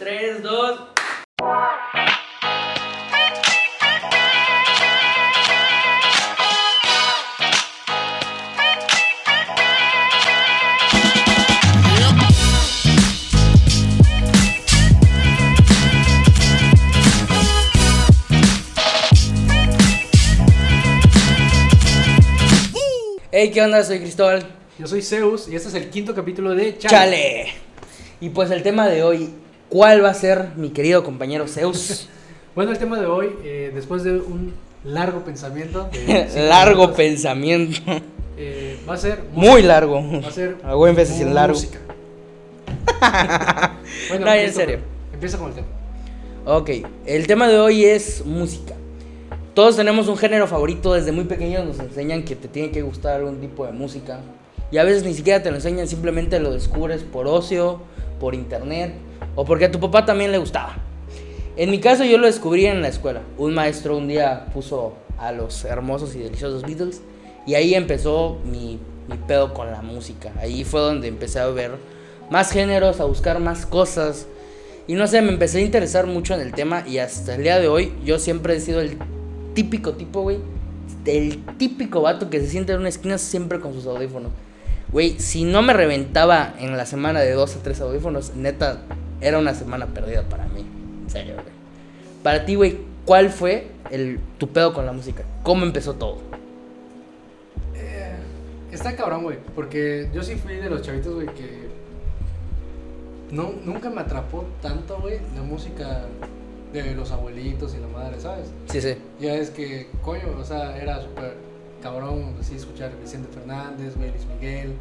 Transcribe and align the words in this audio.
3, 0.00 0.42
2. 0.42 0.80
Hey, 23.32 23.50
¿qué 23.52 23.60
onda? 23.60 23.84
Soy 23.84 23.98
Cristóbal. 24.00 24.46
Yo 24.78 24.86
soy 24.86 25.02
Zeus 25.02 25.46
y 25.46 25.56
este 25.56 25.68
es 25.68 25.74
el 25.74 25.90
quinto 25.90 26.14
capítulo 26.14 26.54
de 26.54 26.78
Chale. 26.78 26.90
Chale. 26.90 27.52
Y 28.22 28.30
pues 28.30 28.50
el 28.50 28.62
tema 28.62 28.86
de 28.88 29.02
hoy, 29.02 29.34
¿cuál 29.70 30.04
va 30.04 30.10
a 30.10 30.14
ser 30.14 30.48
mi 30.56 30.68
querido 30.70 31.02
compañero 31.04 31.46
Zeus? 31.48 32.08
Bueno, 32.52 32.72
el 32.72 32.78
tema 32.78 32.98
de 32.98 33.06
hoy, 33.06 33.30
eh, 33.44 33.70
después 33.72 34.02
de 34.02 34.10
un 34.18 34.52
largo 34.84 35.20
pensamiento, 35.24 35.88
largo 36.36 36.80
minutos, 36.80 36.96
pensamiento. 36.96 37.80
eh, 38.36 38.76
va 38.88 38.94
a 38.94 38.96
ser 38.96 39.20
Muy 39.32 39.62
largo. 39.62 40.02
Va 40.20 40.26
a 40.28 40.32
ser 40.32 40.56
A 40.64 40.74
buen 40.74 40.96
veces 40.96 41.20
en 41.20 41.32
largo. 41.32 41.54
música. 41.54 41.78
bueno, 44.08 44.26
No, 44.26 44.32
en 44.34 44.52
serio. 44.52 44.78
Empieza 45.12 45.38
con 45.38 45.48
el 45.48 45.54
tema. 45.54 45.66
Ok, 46.44 46.70
el 47.06 47.26
tema 47.28 47.46
de 47.48 47.58
hoy 47.60 47.84
es 47.84 48.24
música. 48.26 48.74
Todos 49.54 49.76
tenemos 49.76 50.08
un 50.08 50.16
género 50.16 50.46
favorito, 50.48 50.92
desde 50.94 51.12
muy 51.12 51.24
pequeños 51.24 51.64
nos 51.64 51.78
enseñan 51.78 52.24
que 52.24 52.34
te 52.34 52.48
tiene 52.48 52.70
que 52.72 52.82
gustar 52.82 53.14
algún 53.16 53.40
tipo 53.40 53.64
de 53.66 53.72
música. 53.72 54.20
Y 54.72 54.78
a 54.78 54.84
veces 54.84 55.04
ni 55.04 55.14
siquiera 55.14 55.42
te 55.42 55.50
lo 55.50 55.56
enseñan, 55.56 55.86
simplemente 55.86 56.40
lo 56.40 56.52
descubres 56.52 57.02
por 57.02 57.26
ocio, 57.28 57.80
por 58.18 58.34
internet 58.34 58.92
o 59.34 59.44
porque 59.44 59.66
a 59.66 59.70
tu 59.70 59.80
papá 59.80 60.04
también 60.04 60.32
le 60.32 60.38
gustaba. 60.38 60.76
En 61.56 61.70
mi 61.70 61.78
caso 61.78 62.04
yo 62.04 62.18
lo 62.18 62.26
descubrí 62.26 62.66
en 62.66 62.82
la 62.82 62.88
escuela. 62.88 63.22
Un 63.36 63.54
maestro 63.54 63.96
un 63.96 64.08
día 64.08 64.46
puso 64.54 64.94
a 65.18 65.32
los 65.32 65.64
hermosos 65.64 66.14
y 66.14 66.20
deliciosos 66.20 66.62
Beatles 66.62 67.02
y 67.46 67.54
ahí 67.54 67.74
empezó 67.74 68.38
mi, 68.44 68.78
mi 69.08 69.16
pedo 69.16 69.52
con 69.52 69.70
la 69.70 69.82
música. 69.82 70.32
Ahí 70.40 70.64
fue 70.64 70.80
donde 70.80 71.08
empecé 71.08 71.40
a 71.40 71.46
ver 71.48 71.72
más 72.30 72.52
géneros, 72.52 73.00
a 73.00 73.04
buscar 73.04 73.40
más 73.40 73.66
cosas. 73.66 74.26
Y 74.86 74.94
no 74.94 75.06
sé, 75.06 75.20
me 75.20 75.30
empecé 75.30 75.58
a 75.58 75.62
interesar 75.62 76.06
mucho 76.06 76.34
en 76.34 76.40
el 76.40 76.52
tema 76.52 76.84
y 76.86 76.98
hasta 76.98 77.34
el 77.34 77.42
día 77.42 77.58
de 77.58 77.68
hoy 77.68 77.92
yo 78.04 78.18
siempre 78.18 78.56
he 78.56 78.60
sido 78.60 78.80
el 78.80 78.96
típico 79.54 79.92
tipo, 79.92 80.22
güey. 80.22 80.38
El 81.04 81.44
típico 81.58 82.02
vato 82.02 82.30
que 82.30 82.40
se 82.40 82.48
siente 82.48 82.72
en 82.72 82.80
una 82.80 82.88
esquina 82.88 83.18
siempre 83.18 83.60
con 83.60 83.72
sus 83.72 83.86
audífonos. 83.86 84.32
Güey, 84.92 85.18
si 85.20 85.44
no 85.44 85.62
me 85.62 85.72
reventaba 85.72 86.54
en 86.58 86.76
la 86.76 86.86
semana 86.86 87.20
de 87.20 87.32
dos 87.32 87.54
a 87.56 87.62
tres 87.62 87.80
audífonos, 87.80 88.34
neta, 88.34 88.82
era 89.20 89.38
una 89.38 89.54
semana 89.54 89.86
perdida 89.86 90.22
para 90.22 90.46
mí. 90.46 90.64
En 91.04 91.10
serio, 91.10 91.34
güey. 91.34 91.46
Para 92.22 92.44
ti, 92.44 92.54
güey, 92.54 92.78
¿cuál 93.04 93.30
fue 93.30 93.68
el, 93.90 94.20
tu 94.38 94.48
pedo 94.48 94.72
con 94.72 94.86
la 94.86 94.92
música? 94.92 95.24
¿Cómo 95.42 95.64
empezó 95.64 95.94
todo? 95.94 96.18
Eh, 97.74 98.16
está 98.70 98.94
cabrón, 98.96 99.22
güey, 99.22 99.38
porque 99.54 100.08
yo 100.12 100.22
sí 100.22 100.36
fui 100.36 100.56
de 100.56 100.68
los 100.68 100.82
chavitos, 100.82 101.14
güey, 101.14 101.26
que 101.28 101.68
no, 103.30 103.52
nunca 103.64 103.90
me 103.90 104.00
atrapó 104.00 104.44
tanto, 104.60 104.98
güey, 105.00 105.18
la 105.34 105.42
música 105.42 106.06
de 106.72 106.94
los 106.94 107.10
abuelitos 107.10 107.74
y 107.74 107.80
la 107.80 107.88
madre, 107.88 108.20
¿sabes? 108.20 108.48
Sí, 108.66 108.80
sí. 108.80 108.96
Ya 109.18 109.34
es 109.34 109.50
que, 109.50 109.88
coño, 110.02 110.22
o 110.38 110.44
sea, 110.44 110.76
era 110.76 111.00
súper 111.00 111.34
cabrón 111.82 112.34
así 112.40 112.56
escuchar 112.56 112.92
Vicente 113.00 113.28
Fernández, 113.32 113.96
güey, 113.96 114.10
Luis 114.10 114.26
Miguel. 114.26 114.74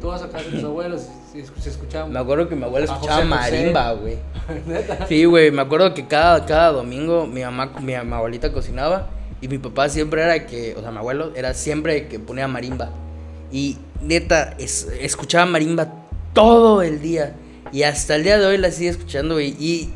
Tú 0.00 0.08
vas 0.08 0.22
a 0.22 0.28
casa 0.28 0.44
de 0.44 0.50
tus 0.50 0.64
abuelos 0.64 1.06
y 1.34 1.42
se 1.62 1.70
escuchaba. 1.70 2.08
Me 2.08 2.18
acuerdo 2.18 2.48
que 2.48 2.56
mi 2.56 2.64
abuela 2.64 2.86
escuchaba 2.86 3.24
marimba, 3.24 3.92
güey. 3.92 4.18
Neta. 4.66 5.06
Sí, 5.06 5.24
güey, 5.24 5.50
me 5.50 5.62
acuerdo 5.62 5.94
que 5.94 6.06
cada, 6.06 6.44
cada 6.46 6.72
domingo 6.72 7.26
mi 7.26 7.42
mamá, 7.42 7.72
mi, 7.80 7.92
mi 7.92 7.94
abuelita 7.94 8.52
cocinaba 8.52 9.08
y 9.40 9.48
mi 9.48 9.58
papá 9.58 9.88
siempre 9.88 10.22
era 10.22 10.46
que, 10.46 10.74
o 10.76 10.80
sea, 10.80 10.90
mi 10.90 10.98
abuelo 10.98 11.32
era 11.36 11.54
siempre 11.54 12.08
que 12.08 12.18
ponía 12.18 12.48
marimba. 12.48 12.90
Y 13.52 13.78
neta, 14.02 14.54
es- 14.58 14.88
escuchaba 15.00 15.46
marimba 15.46 15.92
todo 16.32 16.82
el 16.82 17.00
día. 17.00 17.34
Y 17.70 17.84
hasta 17.84 18.16
el 18.16 18.24
día 18.24 18.38
de 18.38 18.46
hoy 18.46 18.58
la 18.58 18.70
sigue 18.70 18.90
escuchando, 18.90 19.34
güey. 19.34 19.54
Y, 19.58 19.90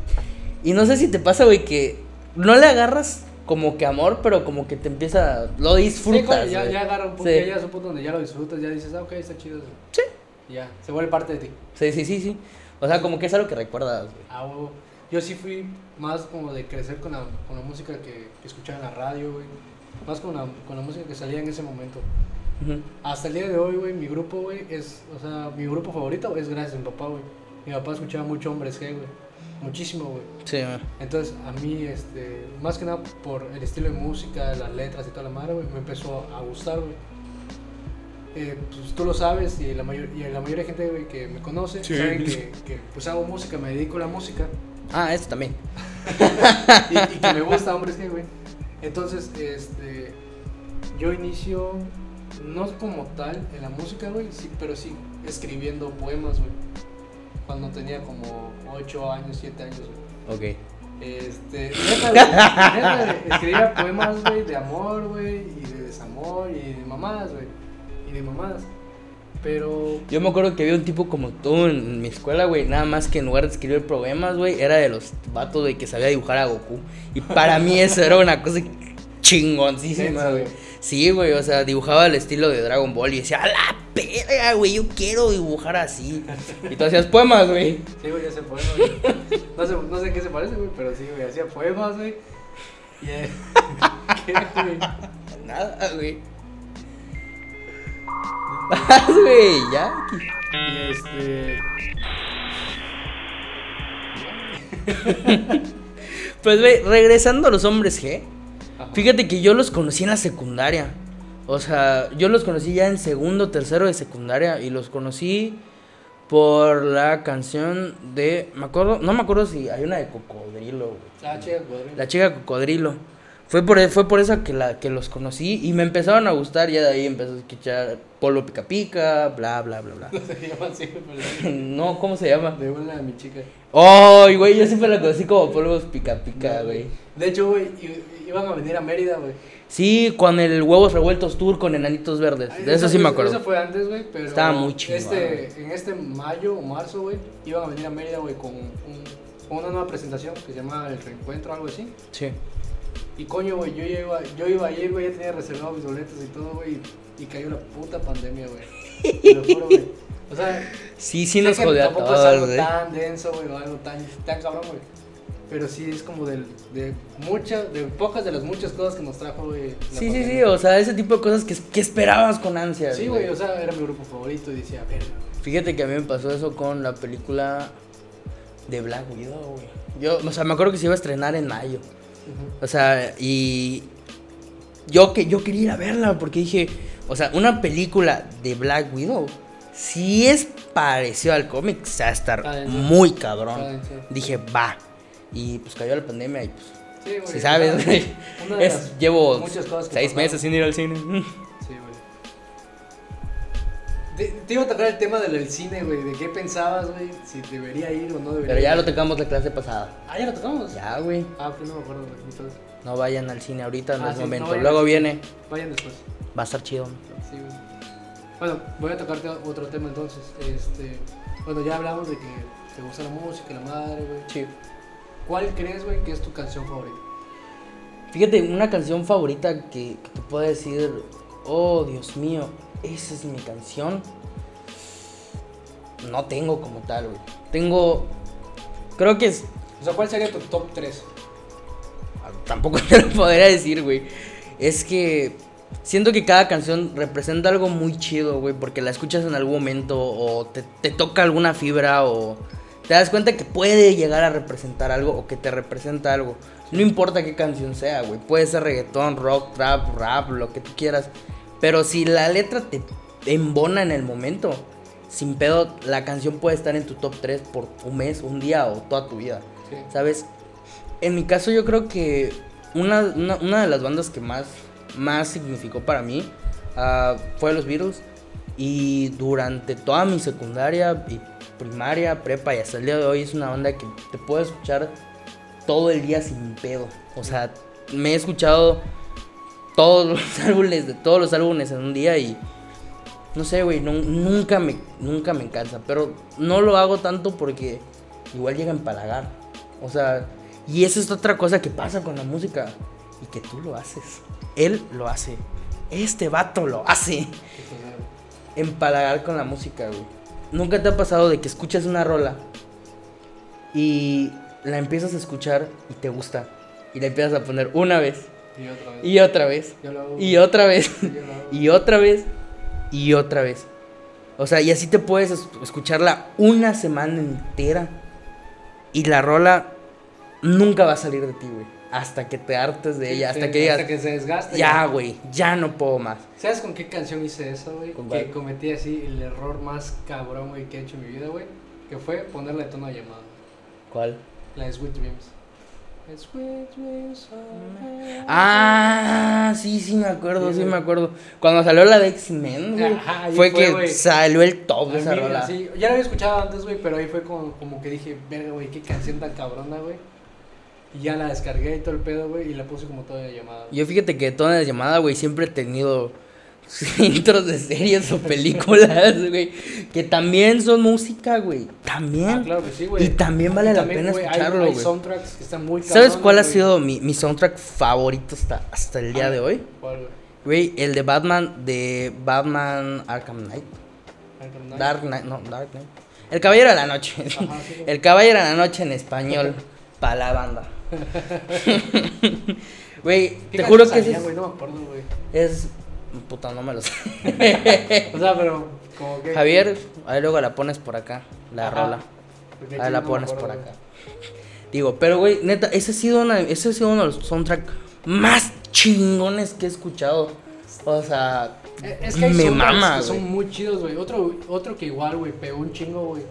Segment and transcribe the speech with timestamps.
[0.62, 1.96] y no sé si te pasa, güey, que
[2.36, 6.26] no le agarras como que amor, pero como que te empieza, lo Sí, disfrutas.
[6.40, 6.72] coño, ya, güey.
[6.72, 7.38] ya agarra un punto, Sí.
[7.38, 9.58] ya llegas a un punto donde ya lo disfrutas, ya dices, ah, ok, está chido.
[9.58, 9.66] eso".
[9.92, 10.02] Sí.
[10.48, 11.50] Ya, se vuelve parte de ti.
[11.74, 12.36] Sí, sí, sí, sí.
[12.80, 14.24] O sea, como que es algo que recuerdas, güey.
[14.28, 14.70] Ah, huevo.
[15.10, 15.64] Yo sí fui
[15.98, 19.32] más como de crecer con la, con la música que, que escuchaba en la radio,
[19.32, 19.44] güey.
[20.06, 22.00] Más con la, con la música que salía en ese momento.
[23.02, 26.34] Hasta el día de hoy, güey, mi grupo, güey, es, o sea, mi grupo favorito
[26.36, 27.22] es gracias a mi papá, güey.
[27.66, 29.06] Mi papá escuchaba mucho Hombres G, güey.
[29.62, 30.22] Muchísimo, güey.
[30.44, 30.58] Sí.
[31.00, 35.10] Entonces, a mí, este, más que nada por el estilo de música, las letras y
[35.10, 36.92] toda la madre, güey, me empezó a gustar, güey.
[38.36, 41.26] Eh, pues tú lo sabes y la, mayor, y la mayoría de gente, güey, que
[41.26, 41.96] me conoce, Sí.
[41.96, 44.46] saben que, que, pues hago música, me dedico a la música
[44.92, 45.54] Ah, esto también.
[46.90, 48.24] y, y que me gusta Hombres G, güey.
[48.82, 50.12] Entonces, este,
[50.98, 51.72] yo inicio,
[52.44, 54.92] no como tal en la música, güey, sí, pero sí
[55.26, 56.50] escribiendo poemas, güey.
[57.46, 59.80] Cuando tenía como 8 años, 7 años,
[60.26, 60.52] güey.
[60.52, 60.56] Ok.
[61.00, 62.24] Este, neta, güey,
[62.74, 67.44] neta, güey, escribía poemas, güey, de amor, güey, y de desamor, y de mamadas, güey,
[68.08, 68.62] y de mamadas.
[69.42, 72.66] Pero, Yo me acuerdo que había un tipo como tú en mi escuela, güey.
[72.66, 75.86] Nada más que en lugar de escribir problemas, güey, era de los vatos de que
[75.86, 76.80] sabía dibujar a Goku.
[77.14, 78.60] Y para mí eso era una cosa
[79.20, 80.42] chingoncísima, güey.
[80.44, 80.54] güey.
[80.80, 83.85] Sí, güey, o sea, dibujaba el estilo de Dragon Ball y decía, a la
[84.27, 86.25] verga, güey, yo quiero dibujar así.
[86.71, 87.81] Y tú hacías poemas, güey.
[88.03, 88.93] sí, güey, hacía poemas, güey.
[89.56, 92.15] No sé, no sé qué se parece, güey, pero sí, güey, hacía poemas, güey.
[93.03, 93.28] Y, eh,
[94.27, 94.78] ¿qué, güey?
[95.44, 96.19] Nada, güey.
[98.71, 99.93] Vas, güey, ya.
[100.53, 101.59] Y este,
[106.43, 108.22] Pues, güey, regresando a los hombres G.
[108.78, 108.91] ajá.
[108.94, 110.94] Fíjate que yo los conocí en la secundaria.
[111.46, 114.60] O sea, yo los conocí ya en segundo, tercero de secundaria.
[114.60, 115.58] Y los conocí
[116.28, 118.50] por la canción de.
[118.54, 120.98] Me acuerdo, no me acuerdo si hay una de Cocodrilo, güey.
[121.24, 121.97] Ah, chica, güey.
[121.97, 122.94] La chica Cocodrilo.
[123.48, 126.69] Fue por, fue por eso que, la, que los conocí y me empezaron a gustar.
[126.71, 130.10] Ya de ahí empecé a escuchar Polo Pica Pica, bla, bla, bla, bla.
[130.13, 130.89] No se llama así,
[131.43, 132.51] pero no, ¿cómo se llama?
[132.59, 133.41] de una de mi chica.
[133.72, 136.87] Ay, güey, yo siempre la conocí como Polvos Pica Pica, güey.
[137.15, 137.69] De hecho, güey,
[138.27, 139.33] iban a venir a Mérida, güey.
[139.69, 142.51] Sí, con el huevos revueltos tour con enanitos verdes.
[142.53, 143.33] Ay, De eso sí me acuerdo.
[143.33, 144.27] Eso fue antes, güey, pero.
[144.27, 148.19] Estaba muy chingón, Este, en este mayo o marzo, güey, iban a venir a Mérida,
[148.19, 148.71] güey, con, un-
[149.48, 151.89] una nueva presentación que se llama El Reencuentro, algo así.
[152.10, 152.31] Sí.
[153.19, 156.15] Y coño, güey, yo iba, yo iba a ir, güey, ya tenía reservado mis boletos
[156.22, 156.78] y todo, güey,
[157.19, 159.21] y cayó la puta pandemia, güey.
[159.21, 159.84] Te lo juro, güey.
[160.31, 164.04] O sea, Sí, sí nos jodió tampoco es algo tan denso, güey, o algo tan,
[164.25, 164.81] tan cabrón, güey.
[165.48, 166.45] Pero sí es como del,
[166.75, 169.71] de muchas, de pocas de las muchas cosas que nos trajo, güey.
[169.93, 170.28] Sí, sí, pandemia.
[170.28, 172.93] sí, o sea, ese tipo de cosas que, que esperabas con ansia.
[172.93, 175.07] Sí, güey, o sea, era mi grupo favorito y decía, verga.
[175.43, 177.69] Fíjate que a mí me pasó eso con la película
[178.66, 179.66] de Black Widow, güey.
[180.01, 181.78] Yo, o sea, me acuerdo que se iba a estrenar en mayo.
[182.60, 183.82] O sea, y
[184.88, 186.68] yo que yo quería ir a verla porque dije,
[187.08, 189.26] o sea, una película de Black Widow
[189.74, 193.80] si es parecido al cómic, se va a estar muy cabrón.
[194.10, 194.76] Dije, va.
[195.32, 196.64] Y pues cayó la pandemia y pues,
[197.04, 197.26] Sí, güey.
[197.28, 198.02] si sabes, o sea,
[198.48, 198.64] güey.
[198.64, 200.14] es- llevo seis pasaron.
[200.16, 200.96] meses sin ir al cine.
[204.16, 206.03] Te, te iba a tocar el tema del cine, güey.
[206.03, 207.10] ¿De qué pensabas, güey?
[207.24, 208.77] Si debería ir o no debería Pero ya ir.
[208.78, 209.91] lo tocamos la clase pasada.
[210.09, 210.74] Ah, ya lo tocamos.
[210.74, 211.24] Ya, güey.
[211.39, 212.15] Ah, pues no me acuerdo, güey.
[212.30, 214.57] Entonces, No vayan al cine ahorita, no Ah, es sí, momento.
[214.57, 215.21] Luego viene,
[215.51, 215.95] vayan después.
[216.39, 216.86] va a estar chido.
[217.30, 217.59] Sí, güey.
[218.39, 220.22] Bueno, voy a tocarte otro tema entonces.
[220.41, 220.97] Este,
[221.45, 222.27] bueno, ya hablamos de que
[222.77, 224.21] te gusta la música, la madre, güey.
[224.28, 224.47] Sí.
[225.28, 226.97] ¿Cuál crees, güey, que es tu canción favorita?
[228.12, 230.91] Fíjate, una canción favorita que, que te puedo decir,
[231.47, 232.48] oh Dios mío,
[232.83, 234.03] esa es mi canción.
[236.10, 237.19] No tengo como tal, güey.
[237.51, 238.07] Tengo,
[238.97, 239.45] creo que es,
[239.81, 241.03] O sea, ¿cuál sería tu top 3?
[242.47, 244.03] tampoco te lo podría decir, güey.
[244.59, 245.37] Es que
[245.83, 250.01] siento que cada canción representa algo muy chido, güey, porque la escuchas en algún momento
[250.01, 252.37] o te, te toca alguna fibra o
[252.87, 256.37] te das cuenta que puede llegar a representar algo o que te representa algo.
[256.73, 258.19] No importa qué canción sea, güey.
[258.19, 261.11] Puede ser reggaetón, rock, trap, rap, lo que tú quieras.
[261.61, 262.82] Pero si la letra te
[263.26, 264.54] embona en el momento,
[265.08, 268.66] sin pedo, la canción puede estar en tu top 3 por un mes, un día
[268.66, 269.40] o toda tu vida.
[269.70, 269.76] Sí.
[269.92, 270.26] ¿Sabes?
[271.00, 272.32] En mi caso yo creo que
[272.75, 274.47] una, una, una de las bandas que más,
[274.97, 276.30] más significó para mí
[276.76, 278.02] ah, fue los Beatles.
[278.59, 281.20] Y durante toda mi secundaria y
[281.59, 284.90] primaria, prepa y hasta el día de hoy es una banda que te puedo escuchar
[285.66, 286.88] todo el día sin pedo.
[287.16, 287.52] O sea,
[287.92, 288.80] me he escuchado
[289.76, 292.37] todos los álbumes de todos los álbumes en un día y
[293.34, 297.80] no sé, güey, nu- nunca me nunca me cansa, pero no lo hago tanto porque
[298.34, 299.28] igual llega a empalagar.
[299.82, 300.26] O sea,
[300.66, 302.66] y esa es otra cosa que pasa con la música
[303.23, 304.23] y que tú lo haces.
[304.56, 305.37] Él lo hace.
[305.90, 307.28] Este vato lo hace.
[308.56, 310.00] Empalagar con la música, güey.
[310.50, 312.37] Nunca te ha pasado de que escuchas una rola
[313.75, 314.32] y
[314.64, 316.49] la empiezas a escuchar y te gusta
[316.94, 318.26] y la empiezas a poner una vez
[318.58, 319.04] Y otra vez.
[319.04, 319.75] y otra vez
[320.18, 320.90] y otra vez
[321.52, 322.25] y otra vez
[322.90, 323.66] y otra vez.
[324.38, 327.88] O sea, y así te puedes es- escucharla una semana entera
[328.92, 329.73] y la rola
[330.42, 331.66] nunca va a salir de ti, güey.
[331.92, 334.59] Hasta que te hartes de ella, hasta Sí, que digas, Hasta que se desgaste.
[334.59, 336.18] ya, güey, ya no puedo más.
[336.37, 337.92] ¿Sabes con qué canción hice eso, güey?
[337.92, 338.30] ¿Con Que cuál?
[338.32, 341.44] cometí así el error más cabrón, güey, que he hecho en mi vida, güey.
[341.88, 343.20] Que fue ponerle tono de llamada.
[343.92, 344.18] ¿Cuál?
[344.56, 345.25] La de Sweet Dreams.
[348.28, 351.11] Ah, sí, sí me acuerdo, Sí, me acuerdo.
[351.40, 352.97] Cuando salió la de X-Men, güey,
[353.35, 355.49] fue fue, que salió el top esa rola.
[355.49, 358.70] ya la había escuchado antes, güey, pero ahí fue como, como que dije, verga, güey,
[358.70, 359.97] qué canción tan cabrona, güey.
[360.94, 363.35] Y ya la descargué y todo el pedo, güey, y la puse como toda de
[363.35, 363.66] llamada.
[363.73, 366.12] Yo fíjate que toda la llamada, güey, siempre he tenido
[366.99, 369.50] intros de series o películas, güey,
[369.92, 371.68] que también son música, güey.
[371.85, 372.28] También.
[372.28, 373.04] Ah, claro que sí, güey.
[373.04, 374.75] Y también vale Y la pena güey, hay- escucharlo, güey.
[374.76, 379.12] soundtracks que están muy ¿Sabes cuál ha sido mi, mi soundtrack favorito hasta, hasta el
[379.12, 379.62] día Ah, de hoy?
[379.81, 380.09] ¿Cuál,
[380.45, 380.75] güey?
[380.76, 383.64] El de Batman, de Batman Arkham Knight.
[384.40, 384.79] Arkham Knight.
[384.81, 385.87] Dark Knight, no, Dark Knight.
[386.31, 387.14] El Caballero de la Noche.
[387.19, 387.29] Ajá,
[387.67, 387.85] sí, güey.
[387.87, 389.55] El Caballero de la Noche en español.
[390.00, 390.69] para la banda.
[393.02, 395.00] Güey, ¿Qué te juro que salía, es, güey, no me acuerdo, güey.
[395.33, 395.69] es.
[396.20, 396.92] Puta, no me lo sé.
[398.14, 398.66] O sea, pero
[398.99, 399.35] como que...
[399.35, 401.23] Javier, ahí luego la pones por acá,
[401.54, 401.82] la Ajá.
[401.85, 401.99] rola.
[402.58, 403.73] Porque Ahí la pones por acá.
[404.73, 407.73] Digo, pero güey, neta, ese ha sido, una, ese ha sido uno de los soundtracks
[408.04, 410.30] más chingones que he escuchado.
[410.85, 411.58] O sea,
[412.00, 413.96] Es que hay me mama, que son muy chidos, güey.
[413.96, 416.23] Otro, otro que igual, güey, pegó un chingo, güey,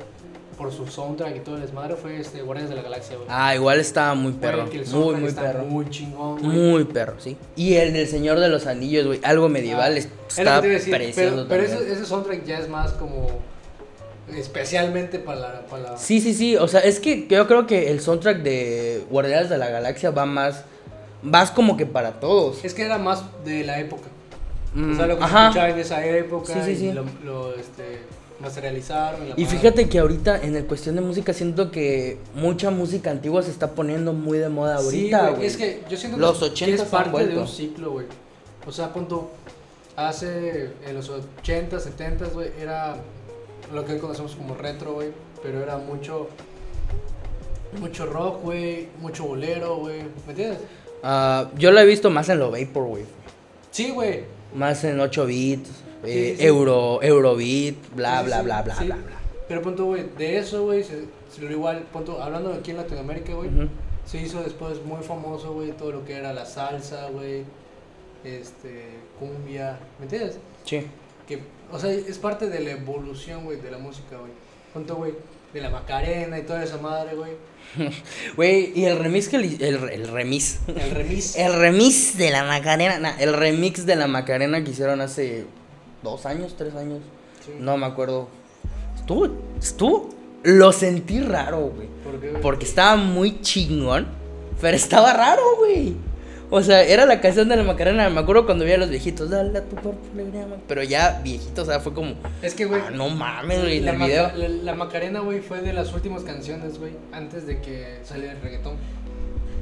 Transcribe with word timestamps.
por 0.58 0.72
su 0.72 0.88
soundtrack 0.88 1.36
y 1.36 1.40
todo 1.40 1.56
el 1.56 1.62
desmadre 1.62 1.96
fue 1.96 2.20
este 2.20 2.42
de 2.42 2.76
la 2.76 2.82
Galaxia, 2.82 3.16
güey. 3.18 3.28
Ah, 3.30 3.54
igual 3.56 3.80
estaba 3.80 4.14
muy 4.16 4.32
Güey, 4.32 4.42
perro. 4.42 4.68
el 4.72 4.88
Muy, 4.88 5.16
muy 5.16 5.32
perro. 5.32 5.64
Muy 5.66 5.90
chingón, 5.90 6.40
güey. 6.42 6.58
Muy 6.58 6.84
perro, 6.86 7.16
sí. 7.20 7.38
Y 7.56 7.76
el 7.76 7.94
del 7.94 8.08
Señor 8.08 8.40
de 8.40 8.50
los 8.50 8.66
Anillos, 8.68 9.06
güey. 9.08 9.20
Algo 9.24 9.50
medieval. 9.50 9.94
Ah, 9.94 9.98
es- 9.98 10.06
es 10.06 10.40
está 10.40 10.62
decir, 10.62 10.94
precioso 10.96 11.36
Pero, 11.36 11.48
pero 11.48 11.64
ese, 11.64 11.92
ese 11.94 12.06
soundtrack 12.06 12.46
ya 12.46 12.60
es 12.60 12.70
más 12.70 12.92
como 12.94 13.28
especialmente 14.36 15.20
para 15.20 15.40
la, 15.40 15.62
para 15.68 15.84
la- 15.92 15.98
Sí, 15.98 16.20
sí, 16.20 16.34
sí. 16.34 16.56
O 16.58 16.68
sea, 16.68 16.80
es 16.82 17.00
que 17.00 17.28
yo 17.30 17.48
creo 17.48 17.68
que 17.68 17.92
el 17.92 18.00
soundtrack 18.02 18.40
de 18.42 19.04
Guardianes 19.10 19.50
de 19.50 19.58
la 19.58 19.70
Galaxia 19.70 20.12
va 20.12 20.26
más. 20.26 20.64
Vas 21.22 21.52
como 21.52 21.76
que 21.78 21.86
para 21.86 22.20
todos. 22.20 22.64
Es 22.64 22.74
que 22.74 22.84
era 22.84 22.98
más 22.98 23.24
de 23.44 23.64
la 23.64 23.80
época. 23.80 24.08
Mm, 24.74 24.94
o 24.94 24.96
sea, 24.96 25.06
lo 25.08 25.16
que 25.16 25.22
se 25.22 25.26
ajá. 25.26 25.44
escuchaba 25.48 25.70
en 25.70 25.80
esa 25.80 26.06
época 26.06 26.54
Sí, 26.54 26.60
sí, 26.66 26.72
y 26.72 26.76
sí. 26.76 26.92
lo, 26.92 27.06
lo, 27.24 27.56
este, 27.56 28.02
materializaron. 28.40 29.26
Y 29.26 29.30
madre. 29.30 29.46
fíjate 29.46 29.90
que 29.90 30.00
ahorita 30.00 30.42
en 30.42 30.56
el 30.56 30.66
cuestión 30.66 30.96
de 30.96 31.02
música 31.02 31.34
siento 31.34 31.72
que 31.72 32.18
mucha 32.34 32.72
música 32.72 33.12
antigua 33.12 33.42
se 33.44 33.52
está 33.52 33.72
poniendo 33.72 34.14
muy 34.14 34.38
de 34.38 34.50
moda 34.50 34.78
Sí, 34.80 34.86
ahorita, 34.86 35.22
güey, 35.22 35.36
güey. 35.36 35.48
Es 35.48 35.58
que 35.58 35.84
yo 35.90 35.98
siento 35.98 36.18
Los 36.18 36.40
que 36.40 36.46
80s 36.46 36.74
es 36.74 36.82
parte 36.84 37.28
de 37.28 37.38
un 37.38 37.48
ciclo, 37.48 37.92
güey. 37.92 38.06
O 38.68 38.72
sea, 38.72 38.92
punto 38.92 39.32
hace 39.96 40.72
en 40.86 40.96
los 40.96 41.10
80, 41.10 41.80
70, 41.80 42.26
güey, 42.28 42.50
era 42.60 42.98
lo 43.74 43.86
que 43.86 43.94
hoy 43.94 44.00
conocemos 44.00 44.36
como 44.36 44.56
retro, 44.56 44.94
güey. 44.94 45.10
Pero 45.42 45.62
era 45.62 45.78
mucho. 45.78 46.28
Mucho 47.80 48.06
rock, 48.06 48.42
güey. 48.42 48.88
Mucho 49.00 49.26
bolero, 49.26 49.78
güey. 49.78 50.04
¿Me 50.26 50.32
entiendes? 50.32 50.60
Ah, 51.04 51.52
yo 51.58 51.72
lo 51.72 51.80
he 51.80 51.86
visto 51.86 52.10
más 52.10 52.30
en 52.30 52.40
lo 52.40 52.52
Vapor, 52.52 52.88
güey. 52.88 53.04
Sí, 53.72 53.92
güey. 53.92 54.24
Más 54.56 54.84
en 54.86 55.00
8 55.00 55.26
bits, 55.26 55.70
eh, 56.08 56.32
Sí, 56.32 56.42
sí. 56.42 56.46
euro, 56.48 57.02
Eurobeat, 57.02 57.76
bla, 57.96 58.22
bla, 58.24 58.42
bla, 58.42 58.62
bla, 58.62 58.76
bla, 58.76 58.96
bla. 58.96 59.18
Pero 59.48 59.62
punto, 59.62 59.86
güey, 59.86 60.06
de 60.18 60.38
eso, 60.38 60.64
güey, 60.64 60.84
se, 60.84 61.06
se 61.34 61.42
lo 61.42 61.52
igual, 61.52 61.84
punto, 61.94 62.22
hablando 62.22 62.52
aquí 62.54 62.72
en 62.72 62.78
Latinoamérica, 62.78 63.34
güey, 63.34 63.50
se 64.06 64.20
hizo 64.22 64.42
después 64.44 64.84
muy 64.84 65.04
famoso, 65.04 65.54
güey, 65.54 65.72
todo 65.72 65.92
lo 65.92 66.06
que 66.06 66.14
era 66.14 66.34
la 66.34 66.46
salsa, 66.46 67.10
güey, 67.10 67.44
este, 68.24 68.86
cumbia, 69.20 69.80
¿me 70.00 70.06
entiendes? 70.06 70.38
Sí. 70.64 70.82
Que, 71.28 71.40
o 71.72 71.80
sea, 71.80 71.92
es 71.92 72.18
parte 72.18 72.50
de 72.50 72.60
la 72.60 72.72
evolución, 72.72 73.46
güey, 73.46 73.60
de 73.60 73.72
la 73.72 73.78
música, 73.78 74.18
güey. 74.18 74.32
Punto, 74.74 74.96
güey, 74.96 75.14
de 75.54 75.62
la 75.62 75.70
Macarena 75.70 76.38
y 76.40 76.44
toda 76.44 76.64
esa 76.64 76.78
madre, 76.78 77.16
güey. 77.16 77.32
Güey, 78.36 78.72
y 78.76 78.86
el 78.86 79.00
remix 79.00 79.28
que 79.28 79.38
le- 79.40 79.56
el, 79.68 79.90
el 79.90 80.08
remix. 80.08 80.60
El 80.68 80.92
remix. 80.92 81.36
El 81.38 81.54
remix 81.54 82.18
de 82.18 82.30
la 82.30 82.44
Macarena, 82.44 83.00
nah, 83.00 83.16
el 83.20 83.34
remix 83.34 83.86
de 83.88 83.96
la 83.96 84.08
Macarena 84.08 84.64
que 84.64 84.72
hicieron 84.72 85.02
hace 85.02 85.46
dos 86.06 86.26
años, 86.26 86.56
tres 86.58 86.74
años, 86.76 87.00
Sí. 87.46 87.52
no 87.60 87.76
me 87.78 87.86
acuerdo. 87.86 88.30
Estuvo, 88.96 89.28
estuvo, 89.60 90.10
lo 90.44 90.72
sentí 90.72 91.20
raro, 91.22 91.72
güey. 91.76 91.88
¿Por 92.04 92.20
qué, 92.22 92.30
güey? 92.30 92.42
Porque 92.42 92.66
estaba 92.66 92.96
muy 92.96 93.42
chingón, 93.42 94.08
pero 94.62 94.78
estaba 94.78 95.12
raro, 95.14 95.42
güey. 95.58 95.96
O 96.52 96.62
sea, 96.62 96.84
era 96.84 97.06
la 97.08 97.20
canción 97.22 97.50
de 97.50 97.56
la 97.56 97.64
Macarena. 97.64 98.08
Me 98.10 98.20
acuerdo 98.22 98.46
cuando 98.46 98.64
vi 98.66 98.72
a 98.72 98.78
los 98.78 98.90
viejitos, 98.90 99.32
dale 99.32 99.58
a 99.58 99.64
tu 99.64 99.76
cuerpo 99.76 100.00
alegría, 100.14 100.46
ma-". 100.46 100.56
Pero 100.68 100.84
ya 100.84 101.20
viejitos, 101.24 101.68
o 101.68 101.72
sea, 101.72 101.80
fue 101.80 101.94
como, 101.94 102.14
Es 102.44 102.54
que, 102.54 102.66
güey, 102.66 102.82
ah, 102.88 102.92
no 102.92 103.10
mames, 103.10 103.62
güey, 103.62 103.78
en 103.80 103.86
la, 103.86 103.92
el 103.92 103.98
Maca- 103.98 104.06
video. 104.08 104.32
la, 104.36 104.48
la 104.48 104.76
Macarena, 104.76 105.20
güey, 105.22 105.42
fue 105.42 105.62
de 105.62 105.74
las 105.74 105.92
últimas 105.94 106.24
canciones, 106.24 106.80
güey, 106.80 106.92
antes 107.12 107.48
de 107.48 107.62
que 107.62 108.00
saliera 108.04 108.34
el 108.34 108.42
reggaetón. 108.42 108.76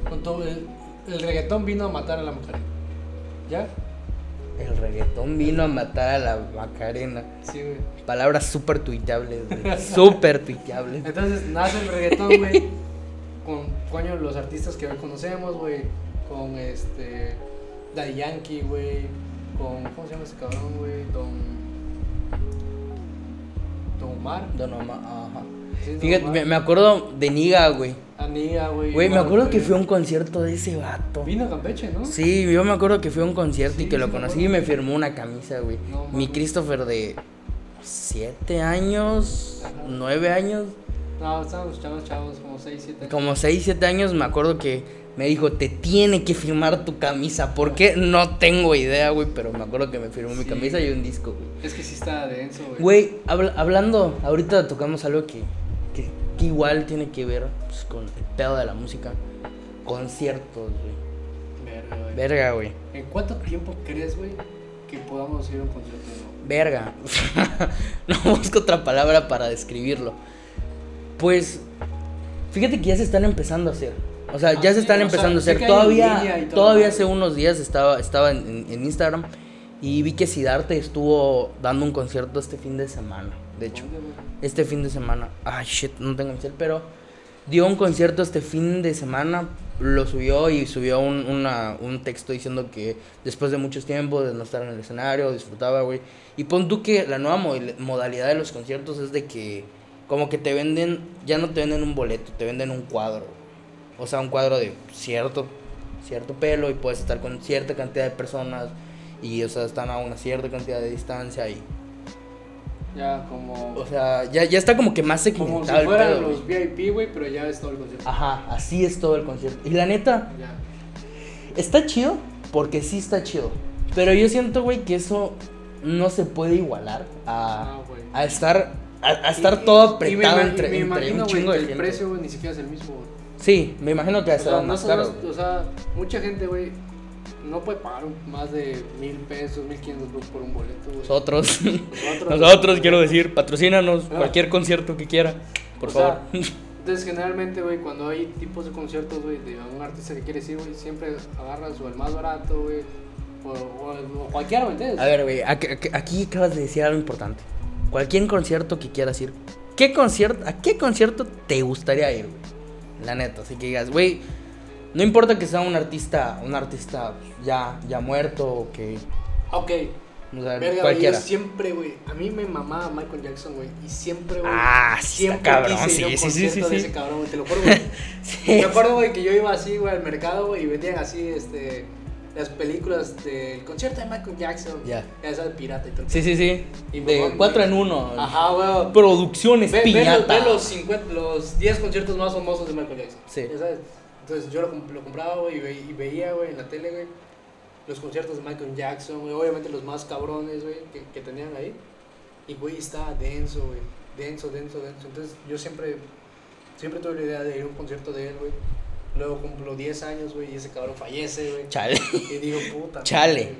Con 0.08 0.22
todo 0.22 0.42
el, 0.46 0.66
el 1.08 1.20
reggaetón 1.20 1.64
vino 1.64 1.86
a 1.86 1.88
matar 1.88 2.18
a 2.18 2.22
la 2.22 2.32
Macarena. 2.32 2.64
¿Ya? 3.50 3.66
El 4.58 4.76
reggaetón 4.76 5.36
vino 5.36 5.64
a 5.64 5.68
matar 5.68 6.14
a 6.14 6.18
la 6.18 6.38
Macarena. 6.54 7.24
Sí, 7.42 7.60
güey. 7.60 7.76
Palabras 8.06 8.46
súper 8.46 8.78
tuiteables, 8.78 9.48
güey. 9.48 9.78
Súper 9.80 10.44
tuiteables. 10.44 11.04
Entonces 11.04 11.46
nace 11.48 11.80
el 11.80 11.88
reggaetón, 11.88 12.28
güey. 12.38 12.64
con, 13.44 13.66
coño, 13.90 14.16
los 14.16 14.36
artistas 14.36 14.76
que 14.76 14.86
hoy 14.86 14.96
conocemos, 14.96 15.54
güey. 15.56 15.82
Con 16.28 16.56
este. 16.58 17.34
Daddy 17.96 18.14
Yankee, 18.14 18.60
güey. 18.62 19.02
Con. 19.58 19.82
¿Cómo 19.94 20.06
se 20.06 20.14
llama 20.14 20.24
ese 20.24 20.36
cabrón, 20.36 20.78
güey? 20.78 21.04
Don. 21.12 21.30
Don 24.00 24.10
Omar. 24.18 24.46
Don 24.56 24.72
Omar, 24.72 24.98
ajá. 24.98 25.42
Sí, 25.84 25.92
Don 25.92 26.00
Fíjate, 26.00 26.24
Omar. 26.24 26.34
me, 26.34 26.44
me 26.44 26.54
acuerdo 26.54 27.12
de 27.18 27.30
Niga, 27.30 27.68
güey. 27.70 27.94
Aniga, 28.24 28.68
güey. 28.68 28.92
Güey, 28.92 29.08
me 29.08 29.18
acuerdo 29.18 29.50
que 29.50 29.60
fui 29.60 29.74
a 29.74 29.78
un 29.78 29.86
concierto 29.86 30.42
de 30.42 30.54
ese 30.54 30.76
vato. 30.76 31.24
Vino 31.24 31.44
a 31.44 31.50
Campeche, 31.50 31.90
¿no? 31.92 32.04
Sí, 32.04 32.50
yo 32.50 32.64
me 32.64 32.72
acuerdo 32.72 33.00
que 33.00 33.10
fui 33.10 33.22
a 33.22 33.24
un 33.26 33.34
concierto 33.34 33.82
y 33.82 33.86
que 33.88 33.98
lo 33.98 34.10
conocí 34.10 34.44
y 34.44 34.48
me 34.48 34.62
firmó 34.62 34.94
una 34.94 35.14
camisa, 35.14 35.60
güey. 35.60 35.78
No, 35.90 36.06
Mi. 36.12 36.28
Christopher 36.28 36.84
de 36.84 37.16
siete 37.82 38.60
años, 38.62 39.60
Ajá. 39.64 39.72
nueve 39.88 40.30
años, 40.30 40.64
No, 41.20 41.42
estábamos 41.42 41.80
chavos, 41.80 42.04
chavos, 42.04 42.38
como 42.38 42.58
6, 42.58 42.82
7. 42.84 43.08
como 43.08 43.36
seis, 43.36 43.62
siete 43.64 43.86
años, 43.86 44.12
me 44.14 44.24
acuerdo 44.24 44.58
que 44.58 44.82
me 45.16 45.26
dijo, 45.26 45.52
te 45.52 45.68
tiene 45.68 46.24
que 46.24 46.34
firmar 46.34 46.84
tu 46.84 46.98
camisa. 46.98 47.54
¿Por 47.54 47.74
qué? 47.76 47.94
No 47.96 48.36
tengo 48.38 48.74
idea, 48.74 49.10
güey, 49.10 49.28
pero 49.32 49.52
me 49.52 49.62
acuerdo 49.62 49.90
que 49.92 50.00
me 50.00 50.08
firmó 50.08 50.34
mi 50.34 50.44
camisa 50.44 50.80
y 50.80 50.90
un 50.90 51.04
disco, 51.04 51.32
güey. 51.32 51.44
Es 51.62 51.72
que 51.72 51.84
sí 51.84 51.94
está 51.94 52.26
denso, 52.26 52.62
güey. 52.68 52.80
Güey, 52.80 53.12
habla- 53.28 53.54
hablando, 53.56 54.18
ahorita 54.24 54.66
tocamos 54.66 55.04
algo 55.04 55.24
que, 55.26 55.42
que, 56.44 56.54
igual 56.54 56.86
tiene 56.86 57.10
que 57.10 57.24
ver 57.24 57.46
pues, 57.68 57.84
con 57.84 58.04
el 58.04 58.10
pedo 58.36 58.56
de 58.56 58.64
la 58.64 58.74
música. 58.74 59.12
Conciertos, 59.84 60.70
güey. 60.70 61.74
Verga, 61.74 61.96
güey. 62.02 62.14
Verga, 62.14 62.50
güey. 62.52 62.72
¿En 62.92 63.04
cuánto 63.06 63.34
tiempo 63.36 63.74
crees, 63.84 64.16
güey, 64.16 64.30
que 64.90 64.98
podamos 64.98 65.48
ir 65.50 65.60
a 65.60 65.62
un 65.62 65.68
concierto? 65.68 66.02
Verga. 66.46 66.92
no 68.06 68.36
busco 68.36 68.60
otra 68.60 68.84
palabra 68.84 69.28
para 69.28 69.48
describirlo. 69.48 70.12
Pues, 71.18 71.60
fíjate 72.52 72.78
que 72.80 72.88
ya 72.88 72.96
se 72.96 73.02
están 73.02 73.24
empezando 73.24 73.70
a 73.70 73.72
hacer. 73.72 73.92
O 74.32 74.38
sea, 74.38 74.50
Ah, 74.50 74.54
ya 74.60 74.70
se 74.70 74.74
sí, 74.74 74.80
están 74.80 74.96
sea, 74.98 75.04
empezando 75.06 75.38
a 75.38 75.42
hacer. 75.42 75.66
Todavía, 75.66 76.48
todavía 76.52 76.88
hace 76.88 77.04
unos 77.04 77.36
días 77.36 77.58
estaba, 77.60 78.00
estaba 78.00 78.30
en, 78.32 78.38
en- 78.38 78.72
en 78.72 78.84
Instagram 78.84 79.24
y 79.84 80.02
vi 80.02 80.12
que 80.12 80.26
Sidarte 80.26 80.78
estuvo 80.78 81.52
dando 81.60 81.84
un 81.84 81.92
concierto 81.92 82.40
este 82.40 82.56
fin 82.56 82.76
de 82.78 82.88
semana. 82.88 83.30
De 83.60 83.66
hecho, 83.66 83.84
este 84.40 84.64
fin 84.64 84.82
de 84.82 84.88
semana. 84.88 85.28
Ay, 85.44 85.66
shit, 85.66 85.92
no 85.98 86.16
tengo 86.16 86.32
mi 86.32 86.40
cel, 86.40 86.54
pero 86.56 86.80
dio 87.46 87.66
un 87.66 87.76
concierto 87.76 88.22
este 88.22 88.40
fin 88.40 88.80
de 88.80 88.94
semana. 88.94 89.46
Lo 89.80 90.06
subió 90.06 90.48
y 90.48 90.66
subió 90.66 91.00
un, 91.00 91.26
una- 91.26 91.76
un 91.80 92.02
texto 92.02 92.32
diciendo 92.32 92.70
que 92.70 92.96
después 93.24 93.50
de 93.50 93.58
muchos 93.58 93.84
tiempos 93.84 94.24
de 94.26 94.32
no 94.32 94.44
estar 94.44 94.62
en 94.62 94.68
el 94.70 94.80
escenario, 94.80 95.32
disfrutaba, 95.32 95.82
güey. 95.82 96.00
Y 96.38 96.44
pon 96.44 96.66
tú 96.68 96.82
que 96.82 97.06
la 97.06 97.18
nueva 97.18 97.36
modalidad 97.78 98.28
de 98.28 98.36
los 98.36 98.52
conciertos 98.52 98.98
es 98.98 99.12
de 99.12 99.26
que, 99.26 99.64
como 100.08 100.28
que 100.30 100.38
te 100.38 100.54
venden, 100.54 101.00
ya 101.26 101.36
no 101.38 101.50
te 101.50 101.60
venden 101.60 101.82
un 101.82 101.94
boleto, 101.94 102.32
te 102.38 102.44
venden 102.46 102.70
un 102.70 102.82
cuadro. 102.82 103.26
O 103.98 104.06
sea, 104.06 104.20
un 104.20 104.28
cuadro 104.30 104.58
de 104.58 104.72
cierto, 104.92 105.46
cierto 106.08 106.32
pelo 106.34 106.70
y 106.70 106.74
puedes 106.74 107.00
estar 107.00 107.20
con 107.20 107.42
cierta 107.42 107.74
cantidad 107.74 108.04
de 108.04 108.10
personas. 108.12 108.68
Y, 109.24 109.42
o 109.42 109.48
sea, 109.48 109.64
están 109.64 109.90
a 109.90 109.98
una 109.98 110.16
cierta 110.16 110.48
cantidad 110.50 110.80
de 110.80 110.90
distancia 110.90 111.48
y, 111.48 111.56
Ya 112.96 113.26
como. 113.28 113.74
o 113.74 113.86
sea, 113.86 114.24
ya, 114.30 114.44
ya 114.44 114.58
está 114.58 114.76
como 114.76 114.94
que 114.94 115.02
más 115.02 115.22
como 115.36 115.60
si 115.64 115.66
segmentado 115.72 115.84
fueran 115.84 116.22
los 116.22 116.46
VIP, 116.46 116.92
güey, 116.92 117.12
pero 117.12 117.26
ya 117.26 117.48
es 117.48 117.58
todo 117.60 117.72
el 117.72 117.78
concierto. 117.78 118.08
Ajá, 118.08 118.44
así 118.50 118.84
es 118.84 119.00
todo 119.00 119.16
el 119.16 119.24
concierto. 119.24 119.66
Y 119.68 119.72
la 119.72 119.86
neta, 119.86 120.30
Ya. 120.38 120.54
está 121.56 121.86
chido 121.86 122.18
porque 122.52 122.82
sí 122.82 122.98
está 122.98 123.22
chido. 123.24 123.50
Pero 123.96 124.12
yo 124.12 124.28
siento, 124.28 124.62
güey, 124.62 124.84
que 124.84 124.94
eso 124.96 125.32
no 125.82 126.10
se 126.10 126.24
puede 126.24 126.54
igualar 126.56 127.04
a, 127.26 127.78
Ah, 127.78 127.80
a 128.12 128.24
estar 128.24 128.72
a, 129.02 129.08
a 129.08 129.30
estar 129.30 129.60
Y- 129.62 129.64
todo 129.64 129.98
y 130.06 130.16
me 130.16 130.26
apretado 130.26 130.40
entre, 130.48 130.68
me 130.68 130.78
entre 130.78 130.86
imagino, 131.08 131.12
un 131.14 131.18
güey, 131.22 131.32
chingo 131.34 131.52
que 131.52 131.58
de 131.58 131.62
el 131.62 131.68
gente. 131.68 131.82
precio, 131.82 132.08
güey, 132.10 132.20
ni 132.22 132.28
siquiera 132.28 132.52
es 132.52 132.58
el 132.58 132.68
mismo, 132.68 132.94
güey. 132.94 133.06
Sí, 133.38 133.76
me 133.80 133.90
imagino 133.90 134.24
que 134.24 134.32
O 134.32 134.38
sea, 134.38 134.60
más 134.60 134.84
caro. 134.84 135.12
o 135.28 135.32
sea, 135.34 135.64
mucha 135.96 136.20
gente, 136.20 136.46
güey, 136.46 136.70
no 137.44 137.60
puede 137.60 137.78
pagar 137.78 138.04
más 138.26 138.50
de 138.52 138.82
mil 139.00 139.16
pesos, 139.28 139.64
mil 139.66 139.78
quinientos 139.78 140.24
por 140.26 140.42
un 140.42 140.52
boleto, 140.54 140.86
güey. 140.86 140.98
Nosotros, 140.98 141.60
Nosotros, 141.62 142.40
nosotros 142.40 142.80
quiero 142.80 143.00
decir, 143.00 143.34
patrocínanos 143.34 144.04
Ah. 144.10 144.16
cualquier 144.18 144.48
concierto 144.48 144.96
que 144.96 145.06
quiera, 145.06 145.34
por 145.80 145.88
O 145.90 145.92
favor. 145.92 146.18
sea, 146.32 146.40
Entonces, 146.80 147.04
generalmente, 147.06 147.62
güey, 147.62 147.78
cuando 147.78 148.08
hay 148.08 148.26
tipos 148.38 148.64
de 148.66 148.70
conciertos, 148.70 149.22
güey, 149.22 149.38
de 149.38 149.56
un 149.74 149.80
artista 149.80 150.14
que 150.14 150.20
quieres 150.20 150.46
ir, 150.48 150.58
güey, 150.58 150.74
siempre 150.74 151.16
agarras 151.38 151.80
o 151.80 151.88
el 151.88 151.94
más 151.94 152.14
barato, 152.14 152.60
güey, 152.62 152.80
o, 153.44 153.48
o, 153.50 154.22
o 154.24 154.26
cualquiera, 154.32 154.64
¿me 154.66 154.72
entiendes? 154.72 154.98
A 154.98 155.04
ver, 155.06 155.22
güey, 155.22 155.40
aquí 155.42 156.24
acabas 156.24 156.54
de 156.54 156.62
decir 156.62 156.82
algo 156.82 156.98
importante. 156.98 157.42
Cualquier 157.90 158.26
concierto 158.26 158.78
que 158.78 158.90
quieras 158.90 159.18
ir, 159.20 159.32
¿qué 159.76 159.92
concierto, 159.94 160.46
¿a 160.46 160.54
qué 160.60 160.76
concierto 160.76 161.26
te 161.46 161.62
gustaría 161.62 162.10
ir, 162.12 162.26
güey? 162.26 163.06
La 163.06 163.14
neta, 163.14 163.42
así 163.42 163.56
que 163.56 163.66
digas, 163.66 163.88
güey, 163.90 164.20
no 164.94 165.02
importa 165.02 165.38
que 165.38 165.46
sea 165.46 165.60
un 165.60 165.74
artista, 165.74 166.40
un 166.44 166.54
artista 166.54 167.14
ya, 167.44 167.78
ya 167.88 168.00
muerto 168.00 168.46
o 168.46 168.72
que, 168.72 168.96
Ok, 169.52 169.70
o 170.36 170.42
sea, 170.42 170.58
verga, 170.58 170.82
cualquiera. 170.82 171.16
yo 171.16 171.22
siempre, 171.24 171.72
güey, 171.72 171.94
a 172.06 172.14
mí 172.14 172.30
me 172.30 172.44
mamaba 172.44 172.90
Michael 172.90 173.22
Jackson, 173.22 173.54
güey, 173.54 173.68
y 173.84 173.88
siempre, 173.88 174.40
güey, 174.40 174.52
Ah, 174.54 174.96
sí, 175.00 175.18
siempre 175.18 175.42
cabrón, 175.50 175.78
quise 175.84 176.00
ir 176.00 176.04
a 176.04 176.08
un 176.08 176.18
sí, 176.18 176.30
sí, 176.30 176.30
sí, 176.30 176.50
sí, 176.50 176.60
de 176.60 176.68
sí. 176.68 176.76
ese 176.76 176.92
cabrón, 176.92 177.18
güey, 177.18 177.30
te 177.30 177.36
lo 177.36 177.44
juro, 177.46 177.60
güey. 177.62 177.80
Sí. 178.22 178.52
Me 178.52 178.64
acuerdo, 178.64 178.94
güey, 178.94 179.12
que 179.12 179.22
yo 179.22 179.32
iba 179.32 179.52
así, 179.52 179.76
güey, 179.76 179.94
al 179.94 180.02
mercado, 180.02 180.46
güey, 180.48 180.62
y 180.62 180.66
vendían 180.66 180.98
así, 180.98 181.28
este, 181.28 181.84
las 182.34 182.48
películas 182.48 183.22
del 183.24 183.62
concierto 183.64 184.00
de 184.00 184.06
Michael 184.06 184.36
Jackson. 184.36 184.80
Ya. 184.84 185.04
Esa 185.22 185.44
de 185.44 185.50
pirata 185.50 185.86
y 185.88 185.92
todo. 185.92 186.06
Sí, 186.08 186.20
sí, 186.22 186.36
sí. 186.36 186.64
Y 186.92 187.00
De 187.00 187.20
mamón, 187.20 187.36
cuatro 187.38 187.62
en 187.62 187.72
uno. 187.72 188.12
Ajá, 188.18 188.48
güey. 188.50 188.92
Producciones 188.92 189.70
Ve, 189.70 189.82
ve 189.84 190.04
los, 190.04 190.26
ve 190.26 190.40
los 190.40 190.62
50, 190.64 191.12
los 191.12 191.58
10 191.60 191.78
conciertos 191.78 192.16
más 192.16 192.32
famosos 192.34 192.66
de 192.66 192.72
Michael 192.74 192.98
Jackson. 192.98 193.20
Sí. 193.26 193.46
Ya 193.52 193.58
sabes. 193.58 193.78
Entonces 194.26 194.50
yo 194.52 194.62
lo, 194.62 194.72
comp- 194.72 194.90
lo 194.90 195.02
compraba, 195.02 195.36
güey, 195.42 195.56
y, 195.56 195.60
ve- 195.60 195.84
y 195.88 195.92
veía, 195.92 196.32
güey, 196.32 196.50
en 196.50 196.56
la 196.56 196.68
tele, 196.68 196.90
güey, 196.90 197.06
los 197.86 198.00
conciertos 198.00 198.36
de 198.38 198.42
Michael 198.42 198.74
Jackson, 198.74 199.20
güey, 199.20 199.34
obviamente 199.34 199.68
los 199.68 199.84
más 199.84 200.04
cabrones, 200.06 200.62
güey, 200.62 200.76
que, 200.92 201.02
que 201.12 201.20
tenían 201.20 201.54
ahí. 201.56 201.74
Y, 202.48 202.54
güey, 202.54 202.76
estaba 202.78 203.12
denso, 203.14 203.66
güey, 203.66 203.80
denso, 204.16 204.48
denso, 204.48 204.80
denso. 204.80 205.06
Entonces 205.06 205.34
yo 205.48 205.58
siempre, 205.58 205.96
siempre 206.76 207.00
tuve 207.00 207.14
la 207.16 207.22
idea 207.22 207.42
de 207.42 207.56
ir 207.58 207.62
a 207.62 207.66
un 207.66 207.74
concierto 207.74 208.12
de 208.12 208.28
él, 208.28 208.34
güey. 208.40 208.52
Luego 209.16 209.38
cumplo 209.42 209.76
10 209.76 210.02
años, 210.04 210.34
güey, 210.34 210.52
y 210.52 210.56
ese 210.56 210.70
cabrón 210.70 210.94
fallece, 210.96 211.52
güey. 211.52 211.68
Chale. 211.68 211.96
Y 212.30 212.38
digo, 212.38 212.58
puta. 212.72 213.02
Chale. 213.02 213.52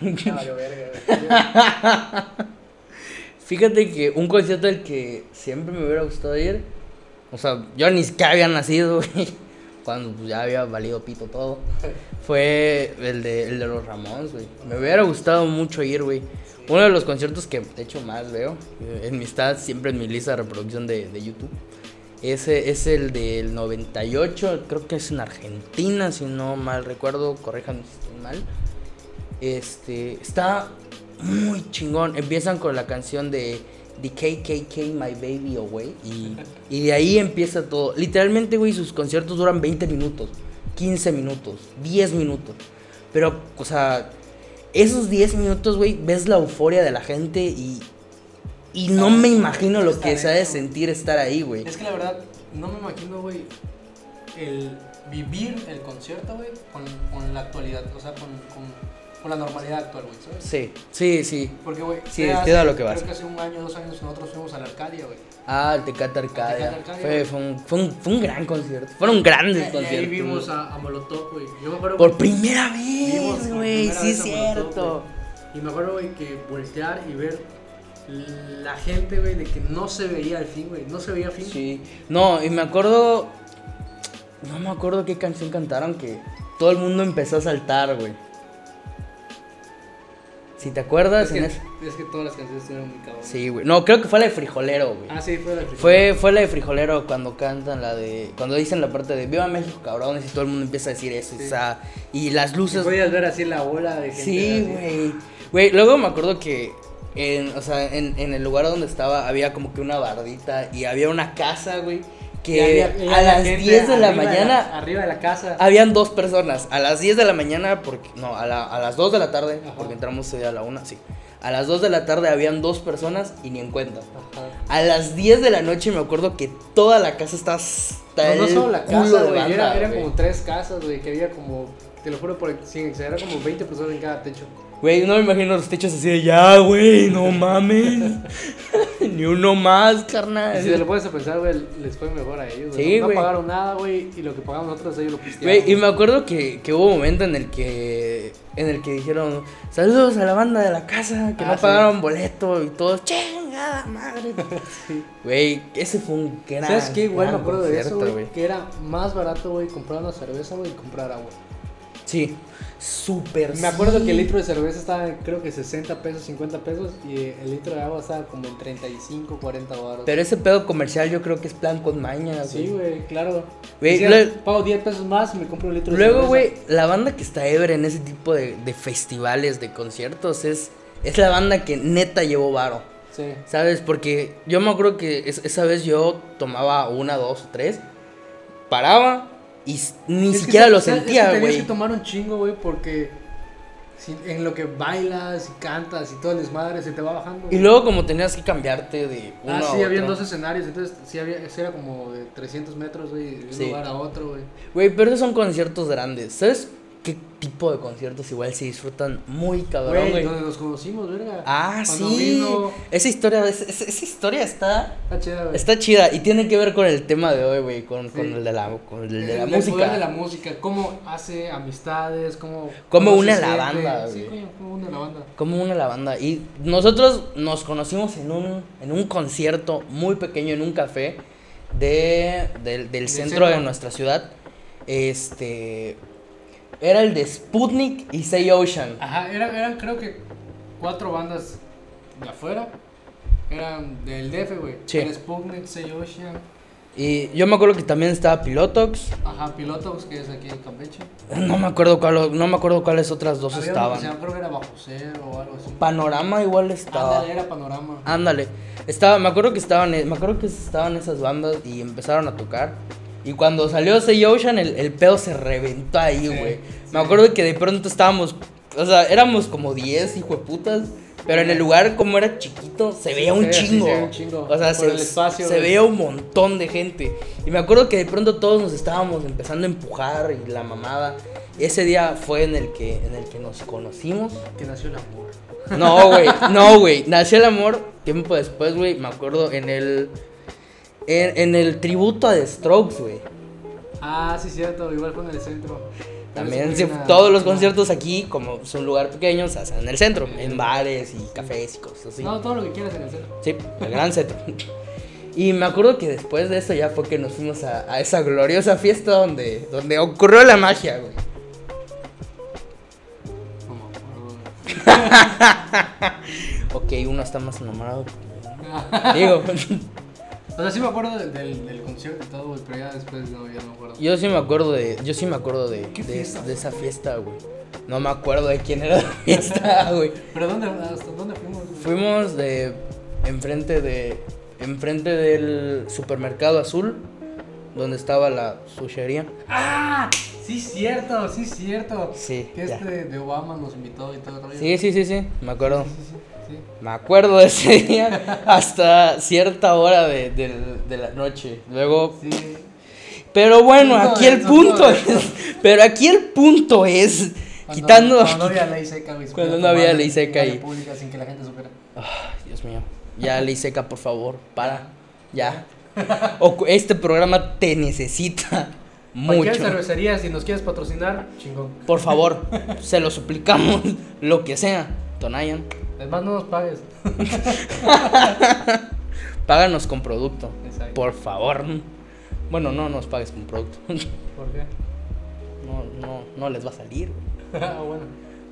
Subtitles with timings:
[0.00, 0.14] güey.
[0.34, 2.46] Valió verga, güey.
[3.44, 6.62] Fíjate que un concierto del que siempre me hubiera gustado ir,
[7.30, 9.28] o sea, yo ni siquiera había nacido, güey,
[9.84, 11.58] cuando pues, ya había valido pito todo,
[12.26, 14.46] fue el de, el de los Ramones, güey.
[14.68, 16.22] Me hubiera gustado mucho ir, güey.
[16.68, 19.98] Uno de los conciertos que de hecho más veo, eh, en mi está siempre en
[19.98, 21.50] mi lista de reproducción de, de YouTube,
[22.22, 27.82] ese es el del 98, creo que es en Argentina, si no mal recuerdo, corríjanme
[27.82, 28.44] si estoy mal.
[29.40, 30.68] Este, está
[31.18, 32.16] muy chingón.
[32.16, 33.58] Empiezan con la canción de
[34.00, 36.36] The KKK My Baby Away y,
[36.74, 37.94] y de ahí empieza todo.
[37.96, 40.30] Literalmente, güey, sus conciertos duran 20 minutos,
[40.76, 42.54] 15 minutos, 10 minutos.
[43.12, 44.10] Pero, o sea,
[44.72, 47.80] esos 10 minutos, güey, ves la euforia de la gente y,
[48.72, 51.66] y no me imagino lo que se ha de sentir estar ahí, güey.
[51.66, 52.18] Es que la verdad,
[52.54, 53.44] no me imagino, güey,
[54.38, 54.70] el
[55.10, 56.82] vivir el concierto, güey, con,
[57.12, 58.64] con la actualidad, o sea, con, con,
[59.22, 60.44] con la normalidad actual, güey, ¿sabes?
[60.44, 61.50] Sí, sí, sí.
[61.64, 62.94] Porque, güey, Sí, hace- entiendo a lo que vas.
[62.96, 65.18] Creo que hace un año, dos años, nosotros fuimos a la Arcadia, güey.
[65.46, 66.70] Ah, el Tecate Arcadia.
[66.70, 68.92] Tecate Arcadia, Fue, fue, un, fue, un, fue un gran concierto.
[68.98, 70.10] Fueron grandes Y ahí conciertos.
[70.10, 71.46] vimos a, a Molotov, güey.
[71.62, 73.88] Yo me acuerdo, Por primera vez, por güey.
[73.88, 75.02] primera Sí, vez es Molotov, cierto.
[75.54, 77.40] Y me acuerdo, güey, que voltear y ver
[78.08, 80.84] la gente, güey, de que no se veía el fin, güey.
[80.88, 81.46] No se veía fin.
[81.46, 81.82] Sí.
[82.08, 83.28] No, y me acuerdo.
[84.50, 86.18] No me acuerdo qué canción cantaron que
[86.58, 88.12] todo el mundo empezó a saltar, güey.
[90.62, 93.22] Si te acuerdas, Es que, en ese- es que todas las canciones estuvieron muy cabrón.
[93.22, 93.64] Sí, güey.
[93.66, 95.08] No, creo que fue la de Frijolero, güey.
[95.10, 98.30] Ah, sí, fue la Fue, fue la de Frijolero cuando cantan la de.
[98.36, 101.12] Cuando dicen la parte de Viva México, cabrones, y todo el mundo empieza a decir
[101.12, 101.34] eso.
[101.36, 101.44] Sí.
[101.46, 101.80] O sea,
[102.12, 102.84] y las luces.
[102.84, 104.22] podías ver así la bola de gente.
[104.24, 105.14] Sí, güey.
[105.50, 106.72] Güey, luego me acuerdo que.
[107.14, 110.84] En, o sea, en, en el lugar donde estaba había como que una bardita y
[110.86, 112.00] había una casa, güey.
[112.42, 115.18] Que había- y a había las gente 10 de la arriba mañana arriba de la
[115.20, 115.56] casa.
[115.60, 116.66] habían dos personas.
[116.70, 118.10] A las 10 de la mañana, porque.
[118.16, 119.74] No, a, la- a las 2 de la tarde, Ajá.
[119.76, 120.98] porque entramos a la 1, sí.
[121.40, 124.00] A las 2 de la tarde habían dos personas y ni en cuenta.
[124.00, 124.42] Ajá.
[124.68, 127.58] A las 10 de la noche me acuerdo que toda la casa estaba
[128.16, 129.52] No, no solo la casa, de güey.
[129.52, 130.02] Era, eran güey.
[130.02, 131.66] como tres casas, güey, que había como,
[132.04, 134.44] te lo juro por sin exagerar, como 20 personas en cada techo.
[134.82, 138.00] Güey, no me imagino los techos así de ya, güey, no mames.
[139.00, 140.58] Ni uno más, carnal.
[140.58, 142.74] Y si te lo puedes pensar, güey, les fue mejor a ellos.
[142.74, 143.16] Sí, no, güey.
[143.16, 145.60] no pagaron nada, güey, y lo que pagamos nosotros ellos lo pistearon.
[145.60, 148.92] Güey, y me acuerdo que, que hubo un momento en el que en el que
[148.92, 151.62] dijeron saludos a la banda de la casa que Ah, no sí.
[151.62, 154.32] pagaron boleto y todos chingada madre.
[154.88, 155.02] Sí.
[155.22, 157.04] Güey, ese fue un gran ¿Sabes qué?
[157.04, 158.26] Igual me acuerdo de eso, güey.
[158.32, 161.30] Que era más barato, güey, comprar una cerveza, güey, y comprar agua.
[162.04, 162.34] Sí,
[162.82, 163.56] súper.
[163.58, 164.04] Me acuerdo sí.
[164.06, 167.74] que el litro de cerveza estaba creo que 60 pesos, 50 pesos, y el litro
[167.74, 170.02] de agua estaba como en 35, 40 baros.
[170.04, 173.06] Pero ese pedo comercial yo creo que es plan con maña, Sí, güey.
[173.06, 173.44] claro.
[173.80, 176.28] Lo- pago 10 pesos más y me compro un litro de Luego, cerveza.
[176.28, 180.70] güey, la banda que está ever en ese tipo de, de festivales, de conciertos, es,
[181.04, 182.82] es la banda que neta llevó varo.
[183.14, 183.34] Sí.
[183.46, 183.80] ¿Sabes?
[183.80, 187.78] Porque yo me acuerdo que es- esa vez yo tomaba una, dos tres,
[188.68, 189.28] paraba
[189.66, 191.56] y ni Es que siquiera sa- lo sa- es que sentía, tenías güey.
[191.58, 193.10] que tomar un chingo, güey, porque
[193.98, 197.46] si- en lo que bailas y cantas y todo el desmadre se te va bajando.
[197.46, 197.60] Y güey.
[197.60, 201.18] luego como tenías que cambiarte de uno Ah, a sí, había dos escenarios, entonces sí
[201.20, 203.66] había, era como de 300 metros, güey, de un Sí.
[203.66, 204.40] lugar a otro, güey.
[204.74, 206.32] Güey, pero esos son conciertos grandes.
[206.32, 206.68] ¿Sabes
[207.02, 211.42] qué tipo de conciertos igual se disfrutan muy cabrón, Güey, donde nos conocimos, verga.
[211.44, 212.16] Ah, Cuando sí.
[212.36, 215.56] vino- Esa historia, esa, esa- historia está, Está chida, güey.
[215.56, 218.32] está chida y tiene que ver con el tema de hoy, güey, con, con Sí.
[218.32, 219.72] el de la, con el de la El música.
[219.72, 222.70] poder de la música, cómo hace amistades, cómo...
[222.88, 224.28] Cómo une la banda, Sí, güey.
[224.28, 225.26] coño, cómo une la banda.
[225.36, 226.18] Como una la banda.
[226.20, 231.16] Y nosotros nos conocimos en un, en un concierto muy pequeño, en un café
[231.76, 234.30] de, del, del centro de nuestra ciudad.
[234.86, 235.96] Este.
[236.82, 238.96] Era el de Sputnik y Say Ocean.
[238.98, 240.16] Ajá, eran, eran creo que
[240.80, 241.58] cuatro bandas
[242.20, 242.68] de afuera.
[243.50, 244.74] Eran del DF, güey.
[244.86, 244.98] Sí.
[244.98, 246.36] Era Sputnik, Say Ocean.
[246.96, 249.12] Y yo me acuerdo que también estaba Pilotox.
[249.24, 250.98] Ajá, Pilotos, que es aquí en Campeche.
[251.36, 254.00] No me acuerdo cuál, no me acuerdo cuáles otras dos Había estaban.
[254.02, 255.70] llama, creo que era Bajo Cero o algo así.
[255.78, 257.18] Panorama igual estaba.
[257.18, 257.98] Ándale, era Panorama.
[258.04, 258.48] Ándale.
[258.88, 262.74] Estaba, me acuerdo que estaban, me acuerdo que estaban esas bandas y empezaron a tocar.
[263.24, 266.54] Y cuando salió Say Ocean, el, el pedo se reventó ahí, Sí, güey.
[266.54, 266.60] sí.
[266.92, 268.34] Me acuerdo que de pronto estábamos,
[268.76, 270.82] o sea, éramos como 10 hijo de putas.
[271.24, 273.86] Pero en el lugar, como era chiquito, se veía un Sí, sí, chingo.
[273.86, 274.48] se veía un chingo.
[274.50, 277.12] O sea, Por se, el espacio, se veía un montón de gente.
[277.46, 281.14] Y me acuerdo que de pronto todos nos estábamos empezando a empujar y la mamada.
[281.60, 284.32] Ese día fue en el que, en el que nos conocimos.
[284.58, 285.78] Que nació el amor.
[285.78, 287.04] No, güey, no, güey.
[287.06, 288.96] Nació el amor tiempo después, güey.
[288.96, 290.08] Me acuerdo en el.
[291.06, 293.20] En, en el tributo a The Strokes, güey.
[294.00, 294.92] Ah, sí, cierto.
[294.92, 295.80] Igual fue en el centro.
[296.34, 299.80] También sí una- todos los una- conciertos aquí, como es un lugar pequeño, se hacen
[299.80, 302.24] en el centro, en bares y cafés y cosas así.
[302.24, 303.38] No, todo lo que quieras en el centro.
[303.42, 304.36] Sí, el gran centro.
[305.36, 308.22] Y me acuerdo que después de eso ya fue que nos fuimos a, a esa
[308.22, 311.12] gloriosa fiesta donde, donde ocurrió la magia, güey.
[316.74, 318.04] Ok, uno está más enamorado.
[319.14, 319.42] Digo,
[320.56, 323.30] O sea, sí me acuerdo del, del, del concierto y todo, güey, pero ya después
[323.30, 323.94] no, ya no me acuerdo.
[323.98, 326.70] yo sí me acuerdo de, yo sí me acuerdo de, ¿Qué de, fiesta de esa
[326.70, 327.36] fiesta, güey.
[327.88, 330.12] No me acuerdo de quién era la fiesta, güey.
[330.34, 331.64] ¿Pero dónde, hasta dónde fuimos?
[331.66, 331.80] güey?
[331.82, 332.74] Fuimos de
[333.24, 334.18] enfrente de
[334.60, 336.96] enfrente del supermercado azul
[337.74, 339.26] donde estaba la sushería.
[339.48, 340.10] ¡Ah!
[340.44, 342.12] Sí, cierto, sí, cierto.
[342.14, 342.74] Sí, Que ya.
[342.76, 344.58] este de Obama nos invitó y todo el rollo.
[344.58, 345.84] Sí, sí, sí, sí, me acuerdo.
[345.84, 346.16] Sí, sí, sí,
[346.52, 346.58] sí.
[346.80, 351.60] Me acuerdo de ese día hasta cierta hora de, de la noche.
[351.70, 352.30] Luego, Sí.
[353.32, 354.98] pero bueno, aquí el punto es,
[355.62, 357.32] pero aquí el punto es
[357.66, 359.26] Cuando- quitando Cuando no había ley seca, güey.
[359.28, 361.70] Cuando no había ley seca área y- pública sin que la gente supiera.
[361.96, 362.04] Ay,
[362.46, 362.82] Dios mío.
[363.18, 364.88] Ya, ley seca, por favor, para.
[365.32, 365.64] Ya.
[366.40, 368.70] O este programa te necesita
[369.14, 369.62] Cualquier mucho.
[369.68, 371.68] cervecería, si nos quieres patrocinar, chingón.
[371.86, 372.46] Por favor,
[372.80, 373.82] se lo suplicamos,
[374.22, 374.88] lo que sea.
[375.20, 375.64] Tonayan,
[376.02, 376.82] Además, no nos pagues.
[379.46, 380.50] páganos con producto.
[380.64, 380.94] Exacto.
[380.94, 381.64] Por favor.
[382.50, 383.78] Bueno, no nos pagues con producto.
[383.86, 384.64] ¿Por qué?
[385.64, 387.12] No, no, no les va a salir.
[387.54, 388.02] ah, bueno.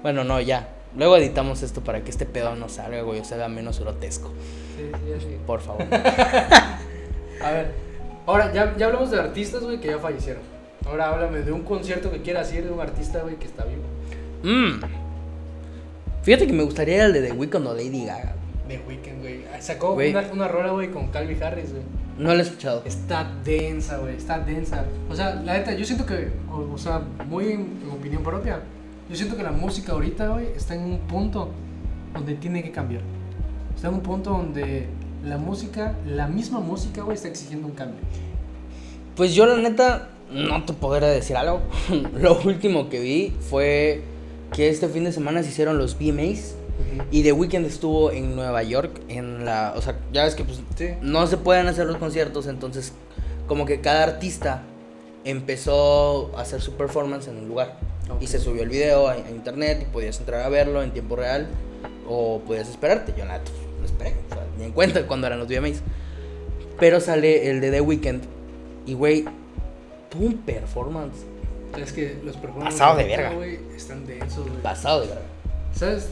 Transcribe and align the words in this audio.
Bueno, 0.01 0.23
no, 0.23 0.41
ya. 0.41 0.69
Luego 0.97 1.17
editamos 1.17 1.65
esto 1.65 1.81
para 1.81 2.05
que 2.05 2.11
este 2.11 2.25
pedo 2.25 2.55
no 2.55 2.69
salga, 2.69 3.03
güey, 3.03 3.19
o 3.19 3.25
sea, 3.25 3.49
menos 3.49 3.81
grotesco. 3.81 4.31
Sí, 4.77 4.93
sí, 4.93 5.27
sí. 5.27 5.37
Por 5.45 5.61
favor. 5.61 5.83
A 7.43 7.51
ver, 7.51 7.73
ahora 8.27 8.53
ya, 8.53 8.77
ya 8.77 8.87
hablamos 8.87 9.11
de 9.11 9.19
artistas, 9.19 9.65
güey, 9.65 9.81
que 9.81 9.89
ya 9.89 9.99
fallecieron. 9.99 10.43
Ahora 10.87 11.09
háblame 11.09 11.41
de 11.41 11.51
un 11.51 11.63
concierto 11.63 12.13
que 12.13 12.23
quieras 12.23 12.53
ir 12.55 12.65
de 12.65 12.71
un 12.71 12.81
artista, 12.81 13.23
güey, 13.23 13.35
que 13.37 13.47
está 13.47 13.65
vivo. 13.65 13.83
Mm. 14.45 15.00
Fíjate 16.23 16.47
que 16.47 16.53
me 16.53 16.63
gustaría 16.63 16.97
ir 16.97 17.03
al 17.03 17.13
de 17.13 17.23
The 17.23 17.33
Weeknd 17.33 17.67
o 17.67 17.75
Lady 17.75 18.05
Gaga. 18.05 18.35
The 18.69 18.81
Weeknd, 18.87 19.21
güey. 19.21 19.41
Sacó 19.61 19.95
Güey. 19.95 20.11
una, 20.11 20.29
una 20.33 20.49
rola, 20.49 20.71
güey, 20.73 20.91
con 20.91 21.09
Calvin 21.09 21.43
Harris, 21.43 21.71
güey. 21.71 21.83
No 22.19 22.35
lo 22.35 22.41
he 22.41 22.43
escuchado. 22.43 22.83
Está 22.85 23.31
densa, 23.45 23.97
güey, 23.99 24.17
está 24.17 24.39
densa. 24.41 24.85
O 25.09 25.15
sea, 25.15 25.35
la 25.37 25.55
neta, 25.55 25.73
yo 25.75 25.85
siento 25.85 26.05
que, 26.05 26.29
o, 26.51 26.75
o 26.75 26.79
sea, 26.79 27.01
muy 27.27 27.47
en, 27.47 27.79
en 27.83 27.91
opinión 27.91 28.23
propia, 28.23 28.61
yo 29.09 29.17
siento 29.17 29.37
que 29.37 29.43
la 29.43 29.53
música 29.53 29.93
ahorita, 29.93 30.29
güey, 30.29 30.49
está 30.55 30.75
en 30.75 30.83
un 30.83 30.99
punto 30.99 31.49
donde 32.13 32.35
tiene 32.35 32.63
que 32.63 32.71
cambiar. 32.71 33.03
Está 33.75 33.89
en 33.89 33.95
un 33.95 34.01
punto 34.03 34.31
donde 34.31 34.87
la 35.25 35.39
música, 35.39 35.95
la 36.07 36.27
misma 36.29 36.61
música, 36.61 37.03
güey, 37.03 37.15
está 37.17 37.29
exigiendo 37.29 37.67
un 37.67 37.75
cambio. 37.75 38.01
Pues 39.17 39.35
yo 39.35 39.47
la 39.47 39.57
neta 39.57 40.09
no 40.31 40.63
te 40.65 40.75
podré 40.75 41.07
decir 41.09 41.37
algo. 41.37 41.61
Lo 42.15 42.39
último 42.43 42.89
que 42.91 43.01
vi 43.01 43.33
fue 43.49 44.03
que 44.61 44.69
este 44.69 44.89
fin 44.89 45.05
de 45.05 45.13
semana 45.13 45.43
se 45.43 45.49
hicieron 45.49 45.79
los 45.79 45.97
VMAs 45.99 46.55
y 47.11 47.23
The 47.23 47.33
Weeknd 47.33 47.65
estuvo 47.65 48.11
en 48.11 48.37
Nueva 48.37 48.63
York 48.63 49.01
en 49.09 49.47
la, 49.47 49.73
o 49.75 49.81
sea, 49.81 49.99
ya 50.13 50.25
ves 50.25 50.35
que 50.35 50.45
pues 50.45 50.61
Sí. 50.77 50.89
no 51.01 51.27
se 51.27 51.39
pueden 51.39 51.67
hacer 51.67 51.87
los 51.87 51.97
conciertos, 51.97 52.47
entonces 52.47 52.93
como 53.47 53.65
que 53.65 53.81
cada 53.81 54.03
artista 54.03 54.61
empezó 55.25 56.31
a 56.37 56.43
hacer 56.43 56.61
su 56.61 56.75
performance 56.75 57.27
en 57.29 57.39
un 57.39 57.49
lugar 57.49 57.79
y 58.21 58.27
se 58.27 58.39
subió 58.39 58.63
el 58.63 58.69
video 58.69 59.09
a, 59.09 59.13
a 59.13 59.31
internet 59.31 59.79
y 59.81 59.91
podías 59.91 60.19
entrar 60.21 60.43
a 60.43 60.51
verlo 60.51 60.83
en 60.83 60.91
tiempo 60.91 61.17
real 61.17 61.47
o 62.07 62.41
podías 62.47 62.69
esperarte. 62.69 63.15
Yo 63.17 63.25
nada, 63.25 63.41
pues, 63.43 63.55
lo 63.81 63.87
esperé, 63.87 64.15
o 64.31 64.35
sea, 64.35 64.47
ni 64.59 64.65
en 64.65 64.73
cuenta 64.73 65.07
cuando 65.07 65.27
eran 65.27 65.39
los 65.39 65.49
VMAs. 65.49 65.81
Pero 66.79 67.01
sale 67.01 67.49
el 67.49 67.63
de 67.63 67.71
The 67.71 67.81
Weeknd 67.81 68.21
y 68.85 68.93
güey, 68.93 69.25
tuvo 70.11 70.27
un 70.27 70.37
performance 70.37 71.17
Es 71.79 71.93
que 71.93 72.19
los 72.25 72.37
performances 72.37 72.81
Pasado 72.81 72.99
de 72.99 73.05
verga. 73.05 73.31
güey, 73.33 73.59
están 73.77 74.07
densos, 74.07 74.47
güey. 74.49 74.63
pasado 74.63 75.03
de 75.03 75.07
verdad. 75.09 75.23
¿Sabes? 75.75 76.09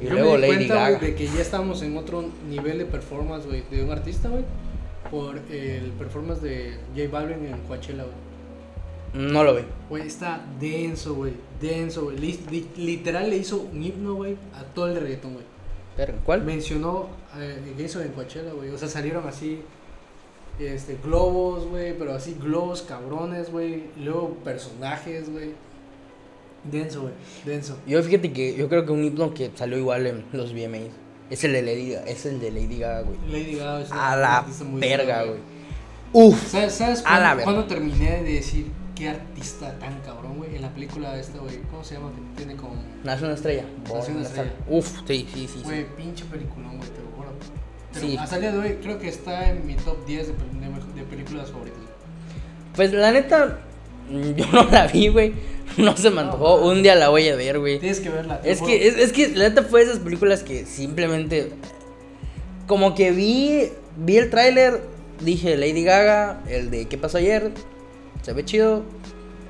Y 0.00 0.04
Yo 0.06 0.10
luego 0.14 0.32
me 0.32 0.36
di 0.38 0.42
Lady 0.42 0.56
cuenta, 0.56 0.74
Gaga. 0.74 0.98
güey, 0.98 1.10
de 1.12 1.16
que 1.16 1.26
ya 1.26 1.40
estamos 1.42 1.82
en 1.82 1.96
otro 1.96 2.24
nivel 2.48 2.78
de 2.78 2.84
performance, 2.86 3.46
güey, 3.46 3.62
de 3.70 3.84
un 3.84 3.90
artista, 3.90 4.28
güey, 4.28 4.44
por 5.10 5.38
el 5.50 5.92
performance 5.98 6.40
de 6.42 6.76
J 6.96 7.08
Balvin 7.10 7.44
en 7.46 7.58
Coachella, 7.68 8.04
güey. 8.04 9.28
No 9.28 9.44
lo 9.44 9.54
vi. 9.54 9.62
Güey, 9.90 10.06
está 10.06 10.42
denso, 10.58 11.14
güey, 11.14 11.34
denso, 11.60 12.04
güey. 12.04 12.16
Li- 12.18 12.40
li- 12.50 12.68
literal 12.78 13.28
le 13.28 13.36
hizo 13.36 13.58
un 13.60 13.82
himno, 13.82 14.14
güey, 14.14 14.36
a 14.54 14.64
todo 14.74 14.88
el 14.88 14.96
reggaetón, 14.98 15.34
güey. 15.34 15.44
Verga, 15.98 16.14
¿Cuál? 16.24 16.42
Mencionó 16.44 17.08
eh, 17.38 17.60
que 17.76 17.82
hizo 17.82 18.00
en 18.00 18.08
Coachella, 18.12 18.52
güey. 18.54 18.70
O 18.70 18.78
sea, 18.78 18.88
salieron 18.88 19.28
así, 19.28 19.60
este, 20.58 20.98
globos, 21.02 21.66
güey, 21.66 21.96
pero 21.96 22.14
así 22.14 22.36
globos 22.40 22.82
cabrones, 22.82 23.50
güey. 23.50 23.84
Luego 23.96 24.34
personajes, 24.44 25.30
güey. 25.30 25.50
Denso, 26.64 27.02
güey, 27.02 27.14
denso. 27.44 27.76
Yo 27.86 28.00
fíjate 28.02 28.32
que 28.32 28.54
yo 28.54 28.68
creo 28.68 28.86
que 28.86 28.92
un 28.92 29.04
himno 29.04 29.34
que 29.34 29.50
salió 29.54 29.78
igual 29.78 30.06
en 30.06 30.24
los 30.32 30.52
VMAs 30.52 30.92
es 31.28 31.42
el 31.44 31.52
de 31.54 31.62
Lady 31.62 31.90
Gaga, 31.92 32.06
es 32.06 32.26
el 32.26 32.40
de 32.40 32.50
Lady 32.52 32.78
Gaga, 32.78 33.00
güey. 33.02 33.18
Lady 33.28 33.56
Gaga 33.56 33.80
es 33.82 33.90
A 33.90 34.16
la 34.16 34.46
verga, 34.74 35.24
güey. 35.24 35.40
Uf. 36.12 36.46
¿Sabes, 36.48 36.74
sabes 36.74 37.00
A 37.00 37.02
cuándo, 37.02 37.22
la 37.22 37.34
verga. 37.34 37.44
cuándo 37.44 37.64
terminé 37.66 38.22
de 38.22 38.34
decir 38.34 38.66
qué 38.94 39.08
artista 39.08 39.76
tan 39.78 39.98
cabrón, 40.02 40.36
güey? 40.36 40.54
En 40.54 40.62
la 40.62 40.72
película 40.72 41.18
esta, 41.18 41.38
güey. 41.38 41.58
¿Cómo 41.70 41.82
se 41.82 41.94
llama? 41.94 42.12
Que 42.12 42.44
tiene 42.44 42.54
con. 42.60 42.70
Nace 43.02 43.24
una 43.24 43.34
estrella. 43.34 43.64
Nace 43.92 44.12
una 44.12 44.22
estrella. 44.22 44.52
Uf, 44.68 45.00
sí, 45.06 45.26
sí, 45.32 45.48
sí. 45.48 45.48
sí. 45.48 45.62
Güey, 45.64 45.86
pinche 45.96 46.24
peliculón, 46.26 46.76
güey. 46.76 46.90
Pero 47.92 48.06
Sí. 48.06 48.16
hasta 48.16 48.36
el 48.36 48.42
día 48.42 48.52
de 48.52 48.58
hoy 48.58 48.78
creo 48.82 48.98
que 48.98 49.08
está 49.08 49.50
en 49.50 49.66
mi 49.66 49.74
top 49.74 50.04
10 50.06 50.28
de, 50.28 50.34
películas 51.04 51.50
favoritas. 51.50 51.80
Pues 52.74 52.92
la 52.92 53.10
neta, 53.12 53.58
mm, 54.10 54.32
yo 54.34 54.46
no 54.52 54.64
la 54.70 54.86
vi, 54.86 55.08
güey. 55.08 55.32
No 55.78 55.96
se 55.96 56.10
me 56.10 56.20
antojó. 56.20 56.58
No, 56.60 56.66
Un 56.66 56.82
día 56.82 56.94
la 56.94 57.08
voy 57.08 57.28
a 57.28 57.36
ver, 57.36 57.58
güey. 57.58 57.78
Tienes 57.78 58.00
que 58.00 58.10
verla. 58.10 58.40
Es 58.44 58.60
que, 58.60 58.88
es, 58.88 58.96
es 58.98 59.10
que 59.12 59.28
la 59.28 59.48
neta 59.48 59.62
fue 59.62 59.80
de 59.84 59.90
esas 59.92 60.02
películas 60.02 60.42
que 60.42 60.66
simplemente. 60.66 61.50
Como 62.66 62.94
que 62.94 63.10
vi. 63.10 63.70
Vi 63.96 64.16
el 64.18 64.28
tráiler. 64.30 64.82
Dije 65.20 65.56
Lady 65.56 65.82
Gaga. 65.84 66.42
El 66.46 66.70
de 66.70 66.86
¿Qué 66.88 66.98
pasó 66.98 67.18
ayer? 67.18 67.52
Se 68.22 68.32
ve 68.34 68.44
chido. 68.44 68.82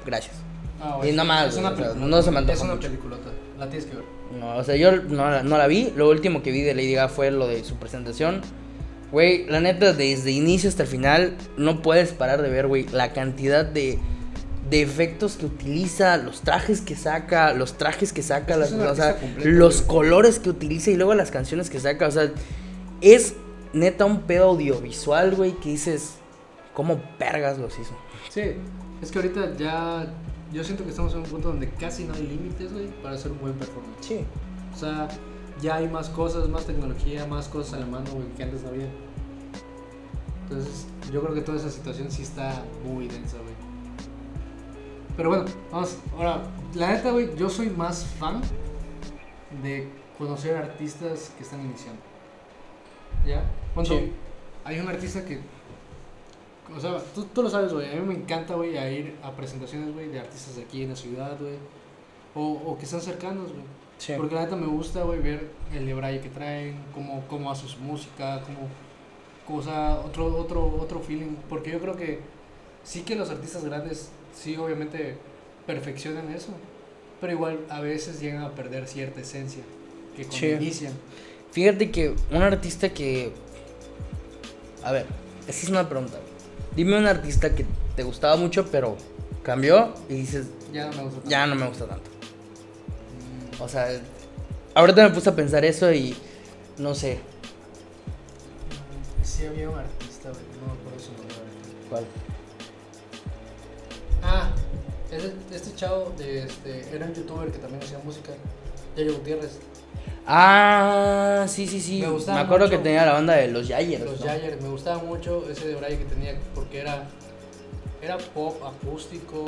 Gracias. 0.06 0.36
Ah, 0.80 1.00
y 1.02 1.10
nada 1.10 1.24
más, 1.24 1.48
Es 1.54 1.56
una 1.58 1.70
güey, 1.70 1.82
o 1.82 1.84
sea, 1.84 1.92
película. 1.94 2.16
no 2.16 2.22
se 2.22 2.30
me 2.30 2.38
antojó 2.38 2.56
Es 2.56 2.62
una 2.64 2.74
mucho. 2.74 2.88
peliculota. 2.88 3.30
La 3.58 3.68
tienes 3.68 3.86
que 3.88 3.96
ver. 3.96 4.04
No, 4.42 4.56
o 4.56 4.64
sea, 4.64 4.74
yo 4.76 4.90
no, 4.96 5.30
la- 5.30 5.42
no 5.44 5.56
la 5.56 5.66
vi. 5.68 5.92
Lo 5.96 6.10
último 6.10 6.42
que 6.42 6.50
vi 6.50 6.62
de 6.62 6.74
Lady 6.74 6.94
Gaga 6.94 7.08
fue 7.08 7.30
lo 7.30 7.46
de 7.46 7.62
su 7.64 7.76
presentación. 7.76 8.42
Güey, 9.12 9.46
la 9.46 9.60
neta, 9.60 9.92
desde 9.92 10.30
inicio 10.32 10.68
hasta 10.68 10.82
el 10.82 10.88
final, 10.88 11.36
no 11.56 11.80
puedes 11.80 12.12
parar 12.12 12.42
de 12.42 12.48
ver, 12.50 12.66
güey, 12.66 12.86
la 12.92 13.12
cantidad 13.12 13.64
de, 13.64 13.98
de 14.70 14.82
efectos 14.82 15.36
que 15.36 15.46
utiliza, 15.46 16.16
los 16.16 16.40
trajes 16.40 16.80
que 16.80 16.96
saca, 16.96 17.52
los 17.52 17.76
trajes 17.78 18.12
que 18.12 18.22
saca, 18.22 18.56
las, 18.56 18.72
o 18.72 18.94
sea, 18.96 19.16
los 19.44 19.76
güey. 19.84 19.86
colores 19.88 20.38
que 20.38 20.48
utiliza 20.50 20.90
y 20.90 20.96
luego 20.96 21.14
las 21.14 21.30
canciones 21.30 21.68
que 21.70 21.78
saca. 21.78 22.08
O 22.08 22.10
sea, 22.10 22.30
es 23.00 23.34
neta 23.74 24.06
un 24.06 24.22
pedo 24.22 24.46
audiovisual, 24.48 25.34
güey, 25.36 25.52
que 25.60 25.68
dices, 25.68 26.14
¿cómo 26.74 27.00
vergas 27.20 27.58
los 27.58 27.78
hizo? 27.78 27.94
Sí, 28.30 28.54
es 29.02 29.10
que 29.12 29.18
ahorita 29.18 29.54
ya. 29.58 30.06
Yo 30.52 30.62
siento 30.62 30.84
que 30.84 30.90
estamos 30.90 31.12
en 31.14 31.20
un 31.20 31.24
punto 31.24 31.48
donde 31.48 31.68
casi 31.70 32.04
no 32.04 32.14
hay 32.14 32.26
límites, 32.26 32.72
güey, 32.72 32.88
para 33.02 33.14
hacer 33.14 33.32
un 33.32 33.40
buen 33.40 33.54
performance. 33.54 33.96
Sí. 34.06 34.24
O 34.74 34.76
sea, 34.76 35.08
ya 35.60 35.76
hay 35.76 35.88
más 35.88 36.08
cosas, 36.10 36.48
más 36.48 36.66
tecnología, 36.66 37.26
más 37.26 37.48
cosas 37.48 37.74
a 37.74 37.80
la 37.80 37.86
mano, 37.86 38.10
güey, 38.12 38.28
que 38.36 38.42
antes 38.42 38.62
no 38.62 38.68
había. 38.68 38.88
Entonces, 40.44 40.86
yo 41.10 41.22
creo 41.22 41.34
que 41.34 41.40
toda 41.40 41.56
esa 41.58 41.70
situación 41.70 42.10
sí 42.10 42.22
está 42.22 42.64
muy 42.84 43.08
densa, 43.08 43.38
güey. 43.38 43.54
Pero 45.16 45.28
bueno, 45.30 45.44
vamos, 45.70 45.96
ahora, 46.16 46.42
la 46.74 46.92
neta, 46.92 47.10
güey, 47.12 47.34
yo 47.36 47.48
soy 47.48 47.70
más 47.70 48.04
fan 48.18 48.40
de 49.62 49.88
conocer 50.18 50.56
artistas 50.56 51.32
que 51.36 51.42
están 51.44 51.60
iniciando. 51.64 52.00
¿Ya? 53.26 53.44
Cuando 53.74 53.98
Sí. 53.98 54.12
hay 54.64 54.80
un 54.80 54.88
artista 54.88 55.24
que. 55.24 55.40
O 56.76 56.80
sea, 56.80 56.98
tú, 57.14 57.24
tú 57.26 57.42
lo 57.42 57.50
sabes, 57.50 57.72
güey. 57.72 57.90
A 57.90 58.00
mí 58.00 58.06
me 58.06 58.14
encanta, 58.14 58.54
güey, 58.54 58.76
a 58.78 58.90
ir 58.90 59.16
a 59.22 59.30
presentaciones, 59.32 59.92
güey, 59.92 60.08
de 60.08 60.20
artistas 60.20 60.56
de 60.56 60.62
aquí 60.62 60.82
en 60.82 60.90
la 60.90 60.96
ciudad, 60.96 61.36
güey. 61.38 61.54
O, 62.34 62.52
o 62.52 62.78
que 62.78 62.84
están 62.84 63.00
cercanos, 63.00 63.50
güey. 63.52 63.64
Sí. 63.98 64.14
Porque 64.16 64.34
la 64.34 64.42
neta 64.44 64.56
me 64.56 64.66
gusta, 64.66 65.02
güey, 65.02 65.20
ver 65.20 65.50
el 65.72 65.86
debraye 65.86 66.20
que 66.20 66.28
traen, 66.28 66.76
cómo, 66.94 67.24
cómo 67.28 67.50
hace 67.50 67.68
su 67.68 67.78
música, 67.80 68.42
cómo, 69.46 69.60
o 69.60 69.62
sea, 69.62 70.00
otro, 70.04 70.26
otro, 70.36 70.66
otro 70.80 71.00
feeling. 71.00 71.36
Porque 71.48 71.70
yo 71.72 71.80
creo 71.80 71.94
que 71.96 72.20
sí 72.82 73.02
que 73.02 73.14
los 73.16 73.30
artistas 73.30 73.64
grandes, 73.64 74.10
sí, 74.34 74.56
obviamente, 74.56 75.16
perfeccionan 75.66 76.32
eso. 76.32 76.52
Pero 77.20 77.34
igual 77.34 77.60
a 77.68 77.80
veces 77.80 78.20
llegan 78.20 78.42
a 78.42 78.50
perder 78.50 78.88
cierta 78.88 79.20
esencia 79.20 79.62
que 80.16 80.24
Sí. 80.24 80.46
inician. 80.48 80.92
Fíjate 81.52 81.90
que 81.90 82.14
un 82.30 82.42
artista 82.42 82.88
que. 82.88 83.32
A 84.82 84.90
ver, 84.90 85.06
esa 85.46 85.62
es 85.64 85.68
una 85.68 85.88
pregunta. 85.88 86.18
Dime 86.76 86.98
un 86.98 87.06
artista 87.06 87.54
que 87.54 87.66
te 87.96 88.02
gustaba 88.02 88.36
mucho, 88.36 88.66
pero 88.70 88.96
cambió 89.42 89.92
y 90.08 90.14
dices, 90.14 90.46
Ya 90.72 90.86
no 90.90 90.96
me 90.96 91.02
gusta. 91.04 91.28
ya 91.28 91.46
no 91.46 91.54
me 91.54 91.66
gusta 91.68 91.86
tanto. 91.86 92.10
O 93.60 93.68
sea, 93.68 93.88
ahorita 94.74 95.02
me 95.08 95.10
puse 95.14 95.28
a 95.30 95.36
pensar 95.36 95.64
eso 95.64 95.92
y 95.92 96.16
no 96.78 96.94
sé. 96.94 97.20
Sí, 99.22 99.46
había 99.46 99.68
un 99.70 99.78
artista, 99.78 100.30
güey. 100.30 100.42
No 100.60 100.72
me 100.74 100.80
acuerdo 100.80 100.98
su 100.98 101.12
nombre. 101.12 101.36
¿Cuál? 101.90 102.04
Ah, 104.22 104.50
este, 105.10 105.34
este 105.54 105.74
chavo 105.76 106.12
de, 106.16 106.44
este, 106.44 106.88
era 106.94 107.06
un 107.06 107.14
youtuber 107.14 107.50
que 107.52 107.58
también 107.58 107.82
hacía 107.82 107.98
música. 108.04 108.30
Yayo 108.96 109.14
Gutiérrez. 109.14 109.58
Ah, 110.26 111.44
sí, 111.48 111.66
sí, 111.66 111.80
sí. 111.80 112.00
Me 112.00 112.08
Me, 112.34 112.40
acuerdo 112.40 112.66
mucho. 112.66 112.78
que 112.78 112.82
tenía 112.84 113.04
la 113.04 113.12
banda 113.12 113.34
de 113.34 113.48
los 113.48 113.66
Yayers. 113.68 114.04
Los 114.04 114.20
¿no? 114.20 114.26
Me 114.60 114.68
gustaba 114.68 114.98
mucho 115.02 115.48
ese 115.50 115.68
de 115.68 115.74
Braille 115.76 115.98
que 115.98 116.04
tenía 116.04 116.38
porque 116.54 116.80
era. 116.80 117.04
Era 118.00 118.18
pop 118.18 118.60
acústico, 118.64 119.44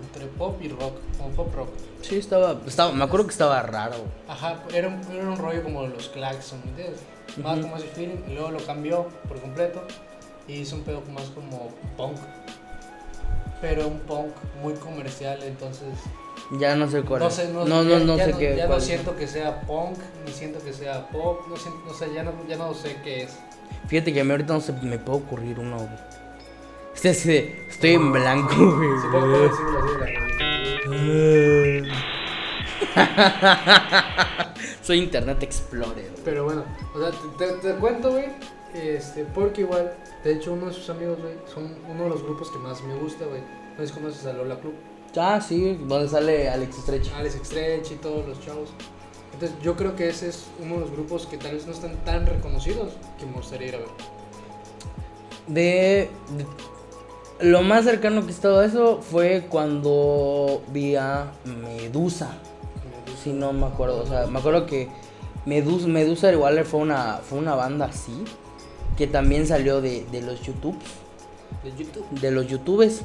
entre 0.00 0.26
pop 0.26 0.56
y 0.62 0.68
rock, 0.68 0.94
como 1.18 1.30
pop 1.30 1.52
rock. 1.54 1.68
Sí, 2.02 2.16
estaba, 2.18 2.60
estaba. 2.64 2.92
Me 2.92 3.02
acuerdo 3.02 3.26
que 3.26 3.32
estaba 3.32 3.60
raro. 3.62 3.96
Ajá, 4.28 4.60
era 4.72 4.86
un, 4.86 5.00
era 5.12 5.28
un 5.28 5.36
rollo 5.36 5.64
como 5.64 5.84
los 5.88 6.08
Claxon, 6.10 6.60
¿me 6.64 6.70
entiendes? 6.70 7.00
Más 7.42 7.54
Ujú. 7.58 7.62
como 7.62 7.76
ese 7.78 7.88
feeling, 7.88 8.18
y 8.28 8.34
luego 8.34 8.52
lo 8.52 8.64
cambió 8.64 9.08
por 9.26 9.40
completo 9.40 9.82
y 10.46 10.52
hizo 10.60 10.76
un 10.76 10.82
pedo 10.82 11.02
más 11.12 11.24
como 11.30 11.70
punk. 11.96 12.16
Pero 13.60 13.88
un 13.88 13.98
punk 14.00 14.30
muy 14.62 14.74
comercial, 14.74 15.42
entonces 15.42 15.88
Ya 16.52 16.76
no 16.76 16.88
sé 16.88 17.02
cuál 17.02 17.20
no 17.20 17.28
es. 17.28 17.34
sé, 17.34 17.48
no, 17.52 17.64
no, 17.64 17.82
ya, 17.82 17.98
no, 17.98 18.04
no 18.04 18.16
ya 18.16 18.26
sé 18.26 18.32
no, 18.32 18.38
qué. 18.38 18.56
ya 18.56 18.66
no 18.68 18.76
es. 18.76 18.84
siento 18.84 19.16
que 19.16 19.26
sea 19.26 19.60
punk, 19.62 19.98
ni 20.24 20.32
siento 20.32 20.62
que 20.64 20.72
sea 20.72 21.08
pop, 21.08 21.40
no, 21.48 21.56
siento, 21.56 21.80
o 21.90 21.94
sea, 21.94 22.06
ya 22.12 22.22
no, 22.22 22.32
ya 22.48 22.56
no 22.56 22.72
sé 22.74 22.96
qué 23.02 23.24
es. 23.24 23.36
Fíjate 23.88 24.12
que 24.12 24.20
a 24.20 24.24
mí 24.24 24.30
ahorita 24.30 24.52
no 24.54 24.60
se 24.60 24.72
me 24.72 24.98
puede 24.98 25.18
ocurrir 25.18 25.58
uno, 25.58 25.76
güey. 25.76 25.88
Estoy 26.94 27.10
así 27.10 27.28
de. 27.28 27.66
Estoy 27.68 27.90
en 27.94 28.12
blanco, 28.12 28.54
güey. 28.76 28.88
Si 29.00 29.06
puedo, 29.08 29.48
decirlo 29.48 29.78
así, 29.84 29.96
Soy 34.82 34.98
Internet 34.98 35.42
Explorer. 35.42 36.10
güey. 36.10 36.22
Pero 36.24 36.44
bueno, 36.44 36.64
o 36.94 37.00
sea, 37.00 37.10
te, 37.38 37.46
te- 37.46 37.72
te 37.72 37.74
cuento, 37.74 38.12
güey, 38.12 38.26
este, 38.74 39.24
porque 39.24 39.62
igual, 39.62 39.92
de 40.24 40.32
hecho, 40.34 40.52
uno 40.52 40.66
de 40.66 40.72
sus 40.72 40.88
amigos, 40.90 41.18
güey, 41.20 41.34
son 41.52 41.76
uno 41.88 42.04
de 42.04 42.10
los 42.10 42.22
grupos 42.22 42.50
que 42.50 42.58
más 42.58 42.82
me 42.82 42.94
gusta, 42.96 43.24
güey. 43.26 43.40
No 43.40 43.78
sé 43.78 43.88
si 43.88 43.92
conoces 43.94 44.26
a 44.26 44.32
Lola 44.32 44.58
Club. 44.60 44.74
Ah, 45.18 45.40
sí, 45.40 45.78
donde 45.86 46.08
sale 46.08 46.48
Alex 46.48 46.76
Stretch. 46.76 47.10
Alex 47.14 47.34
Stretch 47.44 47.92
y 47.92 47.94
todos 47.96 48.26
los 48.26 48.40
chavos. 48.40 48.68
Entonces 49.32 49.56
yo 49.62 49.76
creo 49.76 49.94
que 49.96 50.08
ese 50.08 50.28
es 50.28 50.46
uno 50.62 50.74
de 50.74 50.80
los 50.80 50.90
grupos 50.92 51.26
que 51.26 51.36
tal 51.38 51.52
vez 51.54 51.66
no 51.66 51.72
están 51.72 51.96
tan 52.04 52.26
reconocidos 52.26 52.92
que 53.18 53.26
me 53.26 53.32
gustaría 53.32 53.68
ir 53.68 53.74
a 53.74 53.78
ver. 53.78 53.88
De, 55.46 56.10
de- 56.36 56.46
Lo 57.50 57.62
más 57.62 57.84
cercano 57.84 58.22
que 58.22 58.28
he 58.28 58.30
estado 58.30 58.60
a 58.60 58.64
eso 58.66 59.00
fue 59.02 59.46
cuando 59.48 60.62
vi 60.68 60.96
a 60.96 61.32
Medusa. 61.44 62.30
Si 63.22 63.32
no 63.32 63.52
me 63.52 63.66
acuerdo. 63.66 64.02
O 64.02 64.06
sea, 64.06 64.26
me 64.26 64.38
acuerdo 64.38 64.66
que 64.66 64.88
Medusa, 65.44 65.86
Medusa 65.86 66.32
igual 66.32 66.64
fue 66.64 66.80
una, 66.80 67.18
fue 67.18 67.38
una 67.38 67.54
banda 67.54 67.86
así. 67.86 68.24
Que 68.96 69.06
también 69.06 69.46
salió 69.46 69.80
de, 69.82 70.06
de 70.10 70.22
los 70.22 70.40
YouTube. 70.42 70.76
De 71.62 71.70
YouTube. 71.76 72.06
De 72.20 72.30
los 72.30 72.46
YouTubes. 72.46 73.02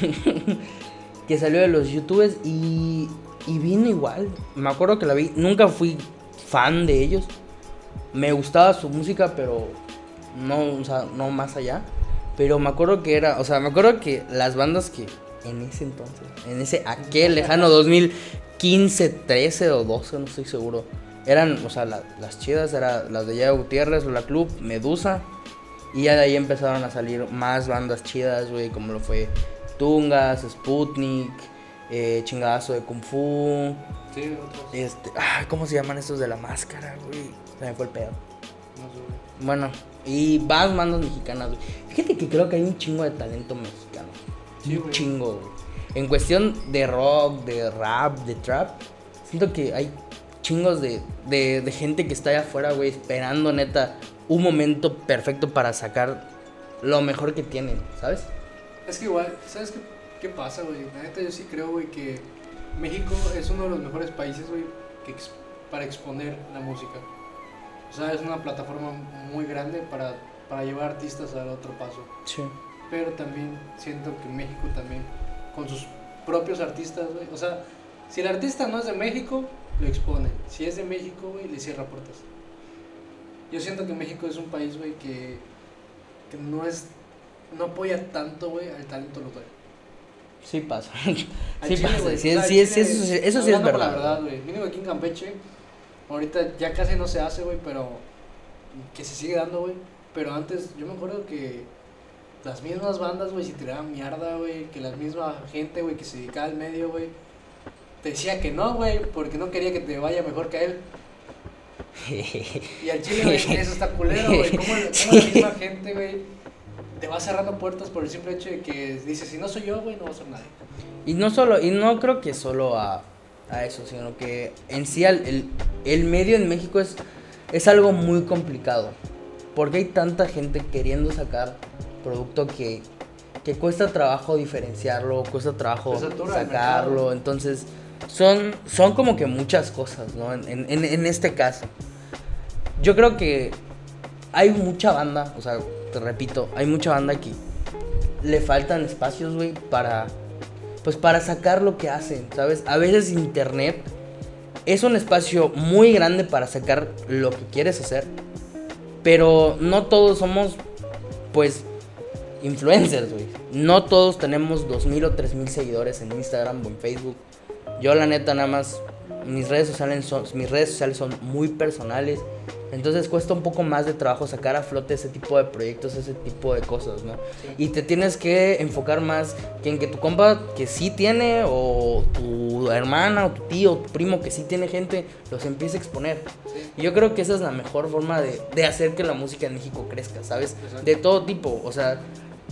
que 1.32 1.38
salió 1.38 1.60
de 1.60 1.68
los 1.68 1.88
YouTubes 1.88 2.36
y, 2.44 3.08
y 3.46 3.58
vino 3.58 3.88
igual. 3.88 4.28
Me 4.54 4.68
acuerdo 4.68 4.98
que 4.98 5.06
la 5.06 5.14
vi. 5.14 5.32
Nunca 5.34 5.68
fui 5.68 5.96
fan 6.48 6.84
de 6.86 7.02
ellos. 7.02 7.24
Me 8.12 8.32
gustaba 8.32 8.74
su 8.74 8.90
música, 8.90 9.32
pero 9.34 9.68
no, 10.46 10.74
o 10.74 10.84
sea, 10.84 11.06
no 11.16 11.30
más 11.30 11.56
allá. 11.56 11.80
Pero 12.36 12.58
me 12.58 12.68
acuerdo 12.68 13.02
que 13.02 13.16
era, 13.16 13.40
o 13.40 13.44
sea, 13.44 13.60
me 13.60 13.68
acuerdo 13.68 13.98
que 13.98 14.22
las 14.30 14.56
bandas 14.56 14.90
que 14.90 15.06
en 15.44 15.62
ese 15.62 15.84
entonces, 15.84 16.20
en 16.46 16.60
ese 16.60 16.82
aquel 16.86 17.34
lejano 17.34 17.68
2015, 17.70 19.08
13 19.08 19.70
o 19.70 19.84
12, 19.84 20.18
no 20.18 20.24
estoy 20.26 20.44
seguro, 20.44 20.84
eran, 21.26 21.64
o 21.64 21.70
sea, 21.70 21.84
la- 21.84 22.02
las 22.20 22.38
chidas, 22.38 22.72
eran 22.74 23.12
las 23.12 23.26
de 23.26 23.36
Yayo 23.36 23.56
Gutiérrez, 23.56 24.04
La 24.04 24.22
Club, 24.22 24.48
Medusa. 24.60 25.22
Y 25.94 26.04
ya 26.04 26.14
de 26.16 26.20
ahí 26.22 26.36
empezaron 26.36 26.82
a 26.84 26.90
salir 26.90 27.26
más 27.30 27.68
bandas 27.68 28.02
chidas, 28.02 28.50
güey, 28.50 28.70
como 28.70 28.92
lo 28.94 29.00
fue 29.00 29.28
Tungas, 29.82 30.42
Sputnik, 30.48 31.32
eh, 31.90 32.22
Chingadazo 32.22 32.72
de 32.72 32.82
Kung 32.82 33.02
Fu. 33.02 33.74
Sí, 34.14 34.38
otros. 34.40 34.66
Este, 34.72 35.10
ah, 35.16 35.44
¿cómo 35.48 35.66
se 35.66 35.74
llaman 35.74 35.98
estos 35.98 36.20
de 36.20 36.28
la 36.28 36.36
máscara, 36.36 36.94
güey? 37.04 37.32
Se 37.58 37.64
me 37.64 37.74
fue 37.74 37.86
el 37.86 37.90
pedo. 37.90 38.10
No 38.76 38.88
sé, 38.92 39.00
güey. 39.00 39.44
Bueno, 39.44 39.72
y 40.06 40.38
más 40.48 40.76
bandas 40.76 41.00
mexicanas, 41.00 41.48
güey. 41.48 41.58
Fíjate 41.88 42.16
que 42.16 42.28
creo 42.28 42.48
que 42.48 42.54
hay 42.54 42.62
un 42.62 42.78
chingo 42.78 43.02
de 43.02 43.10
talento 43.10 43.56
mexicano. 43.56 44.06
Sí, 44.62 44.76
un 44.76 44.82
güey. 44.82 44.92
chingo, 44.92 45.32
güey. 45.32 45.52
En 45.96 46.06
cuestión 46.06 46.54
de 46.70 46.86
rock, 46.86 47.44
de 47.44 47.68
rap, 47.68 48.18
de 48.18 48.36
trap, 48.36 48.80
siento 49.28 49.52
que 49.52 49.74
hay 49.74 49.90
chingos 50.42 50.80
de, 50.80 51.02
de, 51.26 51.60
de 51.60 51.72
gente 51.72 52.06
que 52.06 52.14
está 52.14 52.30
allá 52.30 52.42
afuera, 52.42 52.70
güey, 52.70 52.90
esperando 52.90 53.52
neta 53.52 53.96
un 54.28 54.44
momento 54.44 54.96
perfecto 54.96 55.52
para 55.52 55.72
sacar 55.72 56.28
lo 56.82 57.02
mejor 57.02 57.34
que 57.34 57.42
tienen, 57.42 57.82
¿sabes? 58.00 58.20
Es 58.92 58.98
que 58.98 59.06
igual, 59.06 59.38
¿sabes 59.46 59.70
qué, 59.70 59.80
qué 60.20 60.28
pasa, 60.28 60.60
güey? 60.62 60.84
La 60.94 61.02
neta 61.04 61.22
yo 61.22 61.30
sí 61.32 61.46
creo, 61.50 61.68
güey, 61.70 61.86
que 61.90 62.18
México 62.78 63.14
es 63.34 63.48
uno 63.48 63.64
de 63.64 63.70
los 63.70 63.78
mejores 63.78 64.10
países, 64.10 64.46
güey, 64.50 64.64
que 65.06 65.12
ex- 65.12 65.30
para 65.70 65.84
exponer 65.84 66.36
la 66.52 66.60
música. 66.60 66.98
O 67.90 67.94
sea, 67.94 68.12
es 68.12 68.20
una 68.20 68.42
plataforma 68.42 68.90
muy 69.32 69.46
grande 69.46 69.78
para, 69.90 70.14
para 70.50 70.64
llevar 70.64 70.90
artistas 70.90 71.34
al 71.34 71.48
otro 71.48 71.72
paso. 71.78 72.04
Sí. 72.26 72.42
pero 72.90 73.12
también 73.12 73.58
siento 73.78 74.14
que 74.22 74.28
México 74.28 74.68
también, 74.74 75.02
con 75.54 75.66
sus 75.66 75.86
propios 76.26 76.60
artistas, 76.60 77.06
güey, 77.14 77.26
o 77.32 77.36
sea, 77.38 77.64
si 78.10 78.20
el 78.20 78.26
artista 78.26 78.66
no 78.68 78.78
es 78.80 78.84
de 78.84 78.92
México, 78.92 79.44
lo 79.80 79.86
expone, 79.86 80.28
si 80.50 80.66
es 80.66 80.76
de 80.76 80.84
México, 80.84 81.30
güey, 81.32 81.48
le 81.48 81.58
cierra 81.58 81.84
puertas. 81.86 82.16
Yo 83.50 83.58
siento 83.60 83.86
que 83.86 83.94
México 83.94 84.26
es 84.26 84.36
un 84.36 84.46
país, 84.50 84.76
güey, 84.76 84.92
que, 84.98 85.38
que 86.30 86.36
no 86.36 86.66
es, 86.66 86.86
no 87.58 87.64
apoya 87.64 88.10
tanto, 88.12 88.50
güey, 88.50 88.68
al 88.70 88.84
talento 88.86 89.20
local. 89.20 89.42
Sí 90.44 90.60
pasa. 90.60 90.90
Sí 91.04 91.26
chile, 91.76 91.82
pasa. 91.88 92.00
güey, 92.02 92.18
Sí, 92.18 92.30
sí, 92.42 92.60
eso, 92.60 92.74
sí- 93.04 93.20
eso 93.22 93.42
sí 93.42 93.52
es 93.52 93.62
verdad. 93.62 93.78
La 93.78 93.90
verdad, 93.90 94.22
güey. 94.22 94.40
Mínimo 94.40 94.64
aquí 94.64 94.78
en 94.78 94.84
Campeche, 94.84 95.34
ahorita 96.08 96.56
ya 96.58 96.72
casi 96.72 96.96
no 96.96 97.06
se 97.06 97.20
hace, 97.20 97.42
güey, 97.42 97.58
pero 97.64 97.90
que 98.94 99.04
se 99.04 99.14
sigue 99.14 99.36
dando, 99.36 99.60
güey. 99.60 99.74
Pero 100.14 100.34
antes, 100.34 100.70
yo 100.76 100.86
me 100.86 100.92
acuerdo 100.94 101.24
que 101.26 101.62
las 102.44 102.60
mismas 102.62 102.98
bandas, 102.98 103.32
güey, 103.32 103.44
se 103.44 103.52
tiraban 103.52 103.92
mierda, 103.92 104.36
güey. 104.36 104.64
Que 104.70 104.80
la 104.80 104.90
misma 104.96 105.40
gente, 105.52 105.80
güey, 105.82 105.96
que 105.96 106.04
se 106.04 106.16
dedicaba 106.18 106.46
al 106.46 106.56
medio, 106.56 106.90
güey, 106.90 107.06
te 108.02 108.10
decía 108.10 108.40
que 108.40 108.50
no, 108.50 108.74
güey, 108.74 109.00
porque 109.12 109.38
no 109.38 109.50
quería 109.52 109.72
que 109.72 109.80
te 109.80 109.98
vaya 109.98 110.22
mejor 110.24 110.48
que 110.48 110.56
a 110.58 110.62
él. 110.64 110.80
Y 112.10 112.90
al 112.90 113.00
chile, 113.02 113.22
güey, 113.24 113.36
eso 113.36 113.72
está 113.72 113.88
culero, 113.90 114.28
güey. 114.36 114.50
¿Cómo, 114.50 114.64
cómo 114.66 115.16
la 115.18 115.24
misma 115.24 115.50
gente, 115.52 115.92
güey, 115.94 116.16
te 117.02 117.08
va 117.08 117.18
cerrando 117.18 117.58
puertas 117.58 117.90
por 117.90 118.04
el 118.04 118.08
simple 118.10 118.34
hecho 118.34 118.48
de 118.48 118.60
que 118.60 119.00
dice, 119.04 119.26
si 119.26 119.36
no 119.36 119.48
soy 119.48 119.62
yo, 119.64 119.80
güey, 119.80 119.96
no 119.96 120.04
va 120.04 120.10
a 120.10 120.14
ser 120.14 120.28
nadie. 120.28 120.44
Y 121.04 121.14
no 121.14 121.30
solo, 121.30 121.60
y 121.60 121.72
no 121.72 121.98
creo 121.98 122.20
que 122.20 122.32
solo 122.32 122.78
a, 122.78 123.02
a 123.50 123.64
eso, 123.64 123.84
sino 123.84 124.16
que 124.16 124.52
en 124.68 124.86
sí 124.86 125.04
el, 125.04 125.50
el 125.84 126.04
medio 126.04 126.36
en 126.36 126.48
México 126.48 126.78
es, 126.78 126.94
es 127.50 127.66
algo 127.66 127.90
muy 127.90 128.22
complicado. 128.22 128.90
Porque 129.56 129.78
hay 129.78 129.84
tanta 129.86 130.28
gente 130.28 130.60
queriendo 130.70 131.10
sacar 131.10 131.56
producto 132.04 132.46
que, 132.46 132.82
que 133.42 133.54
cuesta 133.56 133.88
trabajo 133.88 134.36
diferenciarlo, 134.36 135.24
cuesta 135.24 135.54
trabajo 135.54 135.98
sacarlo. 136.32 137.10
Entonces, 137.12 137.66
son, 138.06 138.52
son 138.64 138.94
como 138.94 139.16
que 139.16 139.26
muchas 139.26 139.72
cosas, 139.72 140.14
¿no? 140.14 140.32
En, 140.32 140.48
en- 140.48 140.84
en 140.84 141.04
este 141.06 141.34
caso. 141.34 141.66
Yo 142.80 142.94
creo 142.94 143.16
que 143.16 143.50
hay 144.32 144.50
mucha 144.50 144.92
banda, 144.92 145.34
o 145.36 145.42
sea, 145.42 145.58
te 145.92 146.00
repito, 146.00 146.48
hay 146.56 146.66
mucha 146.66 146.90
banda 146.90 147.14
que 147.14 147.30
le 148.22 148.40
faltan 148.40 148.84
espacios, 148.84 149.34
güey, 149.34 149.52
para 149.70 150.06
pues 150.82 150.96
para 150.96 151.20
sacar 151.20 151.62
lo 151.62 151.76
que 151.78 151.88
hacen, 151.88 152.26
¿sabes? 152.34 152.64
A 152.66 152.76
veces 152.76 153.10
internet 153.12 153.76
es 154.66 154.82
un 154.82 154.96
espacio 154.96 155.50
muy 155.54 155.92
grande 155.92 156.24
para 156.24 156.46
sacar 156.46 156.88
lo 157.08 157.30
que 157.30 157.44
quieres 157.52 157.80
hacer, 157.80 158.04
pero 159.02 159.56
no 159.60 159.86
todos 159.86 160.18
somos 160.18 160.56
pues 161.32 161.62
influencers, 162.42 163.12
güey. 163.12 163.26
No 163.52 163.84
todos 163.84 164.18
tenemos 164.18 164.66
2000 164.68 165.04
o 165.04 165.14
3000 165.14 165.48
seguidores 165.48 166.00
en 166.00 166.12
Instagram 166.12 166.64
o 166.64 166.68
en 166.68 166.76
Facebook 166.78 167.16
Yo 167.80 167.94
la 167.94 168.06
neta 168.06 168.34
nada 168.34 168.48
más 168.48 168.80
mis 169.26 169.48
redes 169.48 169.68
sociales 169.68 170.04
son 170.04 170.24
mis 170.34 170.50
redes 170.50 170.70
sociales 170.70 170.96
son 170.96 171.14
muy 171.20 171.48
personales. 171.48 172.18
Entonces 172.72 173.06
cuesta 173.08 173.34
un 173.34 173.42
poco 173.42 173.62
más 173.62 173.84
de 173.86 173.92
trabajo 173.92 174.26
sacar 174.26 174.56
a 174.56 174.62
flote 174.62 174.94
ese 174.94 175.08
tipo 175.08 175.36
de 175.36 175.44
proyectos, 175.44 175.94
ese 175.94 176.14
tipo 176.14 176.54
de 176.54 176.62
cosas, 176.62 177.02
¿no? 177.04 177.16
Y 177.58 177.68
te 177.68 177.82
tienes 177.82 178.16
que 178.16 178.56
enfocar 178.62 179.00
más 179.02 179.36
que 179.62 179.68
en 179.68 179.78
que 179.78 179.86
tu 179.86 179.98
compa 179.98 180.40
que 180.56 180.66
sí 180.66 180.90
tiene, 180.90 181.42
o 181.46 182.02
tu 182.14 182.70
hermana, 182.70 183.26
o 183.26 183.30
tu 183.32 183.42
tío, 183.42 183.72
o 183.74 183.76
tu 183.76 183.90
primo 183.92 184.20
que 184.20 184.30
sí 184.30 184.44
tiene 184.48 184.68
gente, 184.68 185.04
los 185.30 185.44
empiece 185.44 185.76
a 185.76 185.80
exponer. 185.80 186.22
Y 186.76 186.82
yo 186.82 186.94
creo 186.94 187.14
que 187.14 187.20
esa 187.22 187.34
es 187.34 187.40
la 187.40 187.50
mejor 187.50 187.90
forma 187.90 188.22
de, 188.22 188.40
de 188.54 188.64
hacer 188.64 188.94
que 188.94 189.04
la 189.04 189.12
música 189.12 189.46
en 189.46 189.54
México 189.54 189.86
crezca, 189.90 190.24
¿sabes? 190.24 190.56
Exacto. 190.64 190.84
De 190.86 190.96
todo 190.96 191.24
tipo, 191.26 191.60
o 191.62 191.72
sea, 191.72 192.00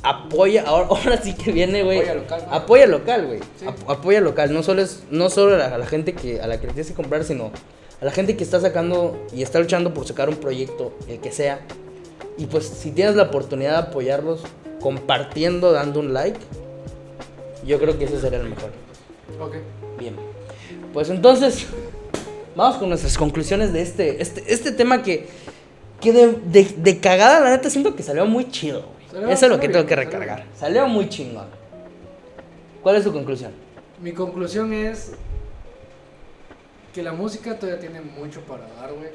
apoya, 0.02 0.64
ahora, 0.66 0.86
ahora 0.90 1.16
sí 1.22 1.34
que 1.34 1.50
viene, 1.52 1.82
güey. 1.82 2.00
Apoya 2.00 2.14
local, 2.14 2.42
¿no? 2.46 2.54
Apoya 2.54 2.86
local, 2.86 3.26
güey. 3.26 3.40
Sí. 3.58 3.66
Ap- 3.66 3.88
apoya 3.90 4.20
local, 4.20 4.52
no 4.52 4.62
solo 4.62 4.82
es, 4.82 5.02
no 5.10 5.30
solo 5.30 5.54
a 5.54 5.58
la, 5.58 5.74
a 5.74 5.78
la 5.78 5.86
gente 5.86 6.12
que, 6.12 6.40
a 6.42 6.46
la 6.46 6.60
que 6.60 6.66
le 6.66 6.72
tienes 6.74 6.88
que 6.88 6.94
comprar, 6.94 7.24
sino 7.24 7.50
a 8.00 8.04
la 8.04 8.10
gente 8.10 8.36
que 8.36 8.44
está 8.44 8.60
sacando 8.60 9.18
y 9.34 9.42
está 9.42 9.58
luchando 9.60 9.92
por 9.92 10.06
sacar 10.06 10.28
un 10.28 10.36
proyecto, 10.36 10.92
el 11.08 11.20
que 11.20 11.32
sea. 11.32 11.60
Y 12.38 12.46
pues 12.46 12.66
si 12.66 12.90
tienes 12.92 13.16
la 13.16 13.24
oportunidad 13.24 13.72
de 13.72 13.88
apoyarlos 13.90 14.42
compartiendo, 14.80 15.72
dando 15.72 16.00
un 16.00 16.14
like, 16.14 16.38
yo 17.66 17.78
creo 17.78 17.98
que 17.98 18.04
ese 18.04 18.18
sería 18.20 18.40
el 18.40 18.48
mejor. 18.48 18.70
Ok. 19.40 19.56
Bien. 19.98 20.14
Pues 20.94 21.10
entonces, 21.10 21.66
vamos 22.56 22.76
con 22.78 22.88
nuestras 22.88 23.18
conclusiones 23.18 23.72
de 23.72 23.82
este, 23.82 24.22
este, 24.22 24.42
este 24.52 24.72
tema 24.72 25.02
que, 25.02 25.26
que 26.00 26.12
de, 26.12 26.32
de- 26.46 26.74
de 26.78 26.98
cagada, 27.00 27.40
la 27.40 27.50
neta, 27.50 27.68
siento 27.68 27.94
que 27.94 28.02
salió 28.02 28.24
muy 28.24 28.50
chido. 28.50 28.84
Salió- 29.12 29.28
Eso 29.28 29.32
es 29.32 29.42
lo 29.42 29.56
salió 29.56 29.60
que 29.60 29.68
bien, 29.68 29.72
tengo 29.72 29.86
que 29.86 29.94
salió 29.94 30.10
recargar. 30.10 30.36
bien. 30.38 30.48
Salió 30.58 30.88
muy 30.88 31.08
chingón. 31.10 31.46
¿Cuál 32.82 32.96
es 32.96 33.04
tu 33.04 33.12
conclusión? 33.12 33.52
Mi 34.00 34.12
conclusión 34.12 34.72
es 34.72 35.12
que 36.94 37.02
la 37.02 37.12
música 37.12 37.58
todavía 37.58 37.80
tiene 37.80 38.00
mucho 38.00 38.40
para 38.42 38.66
dar, 38.74 38.92
güey. 38.92 39.10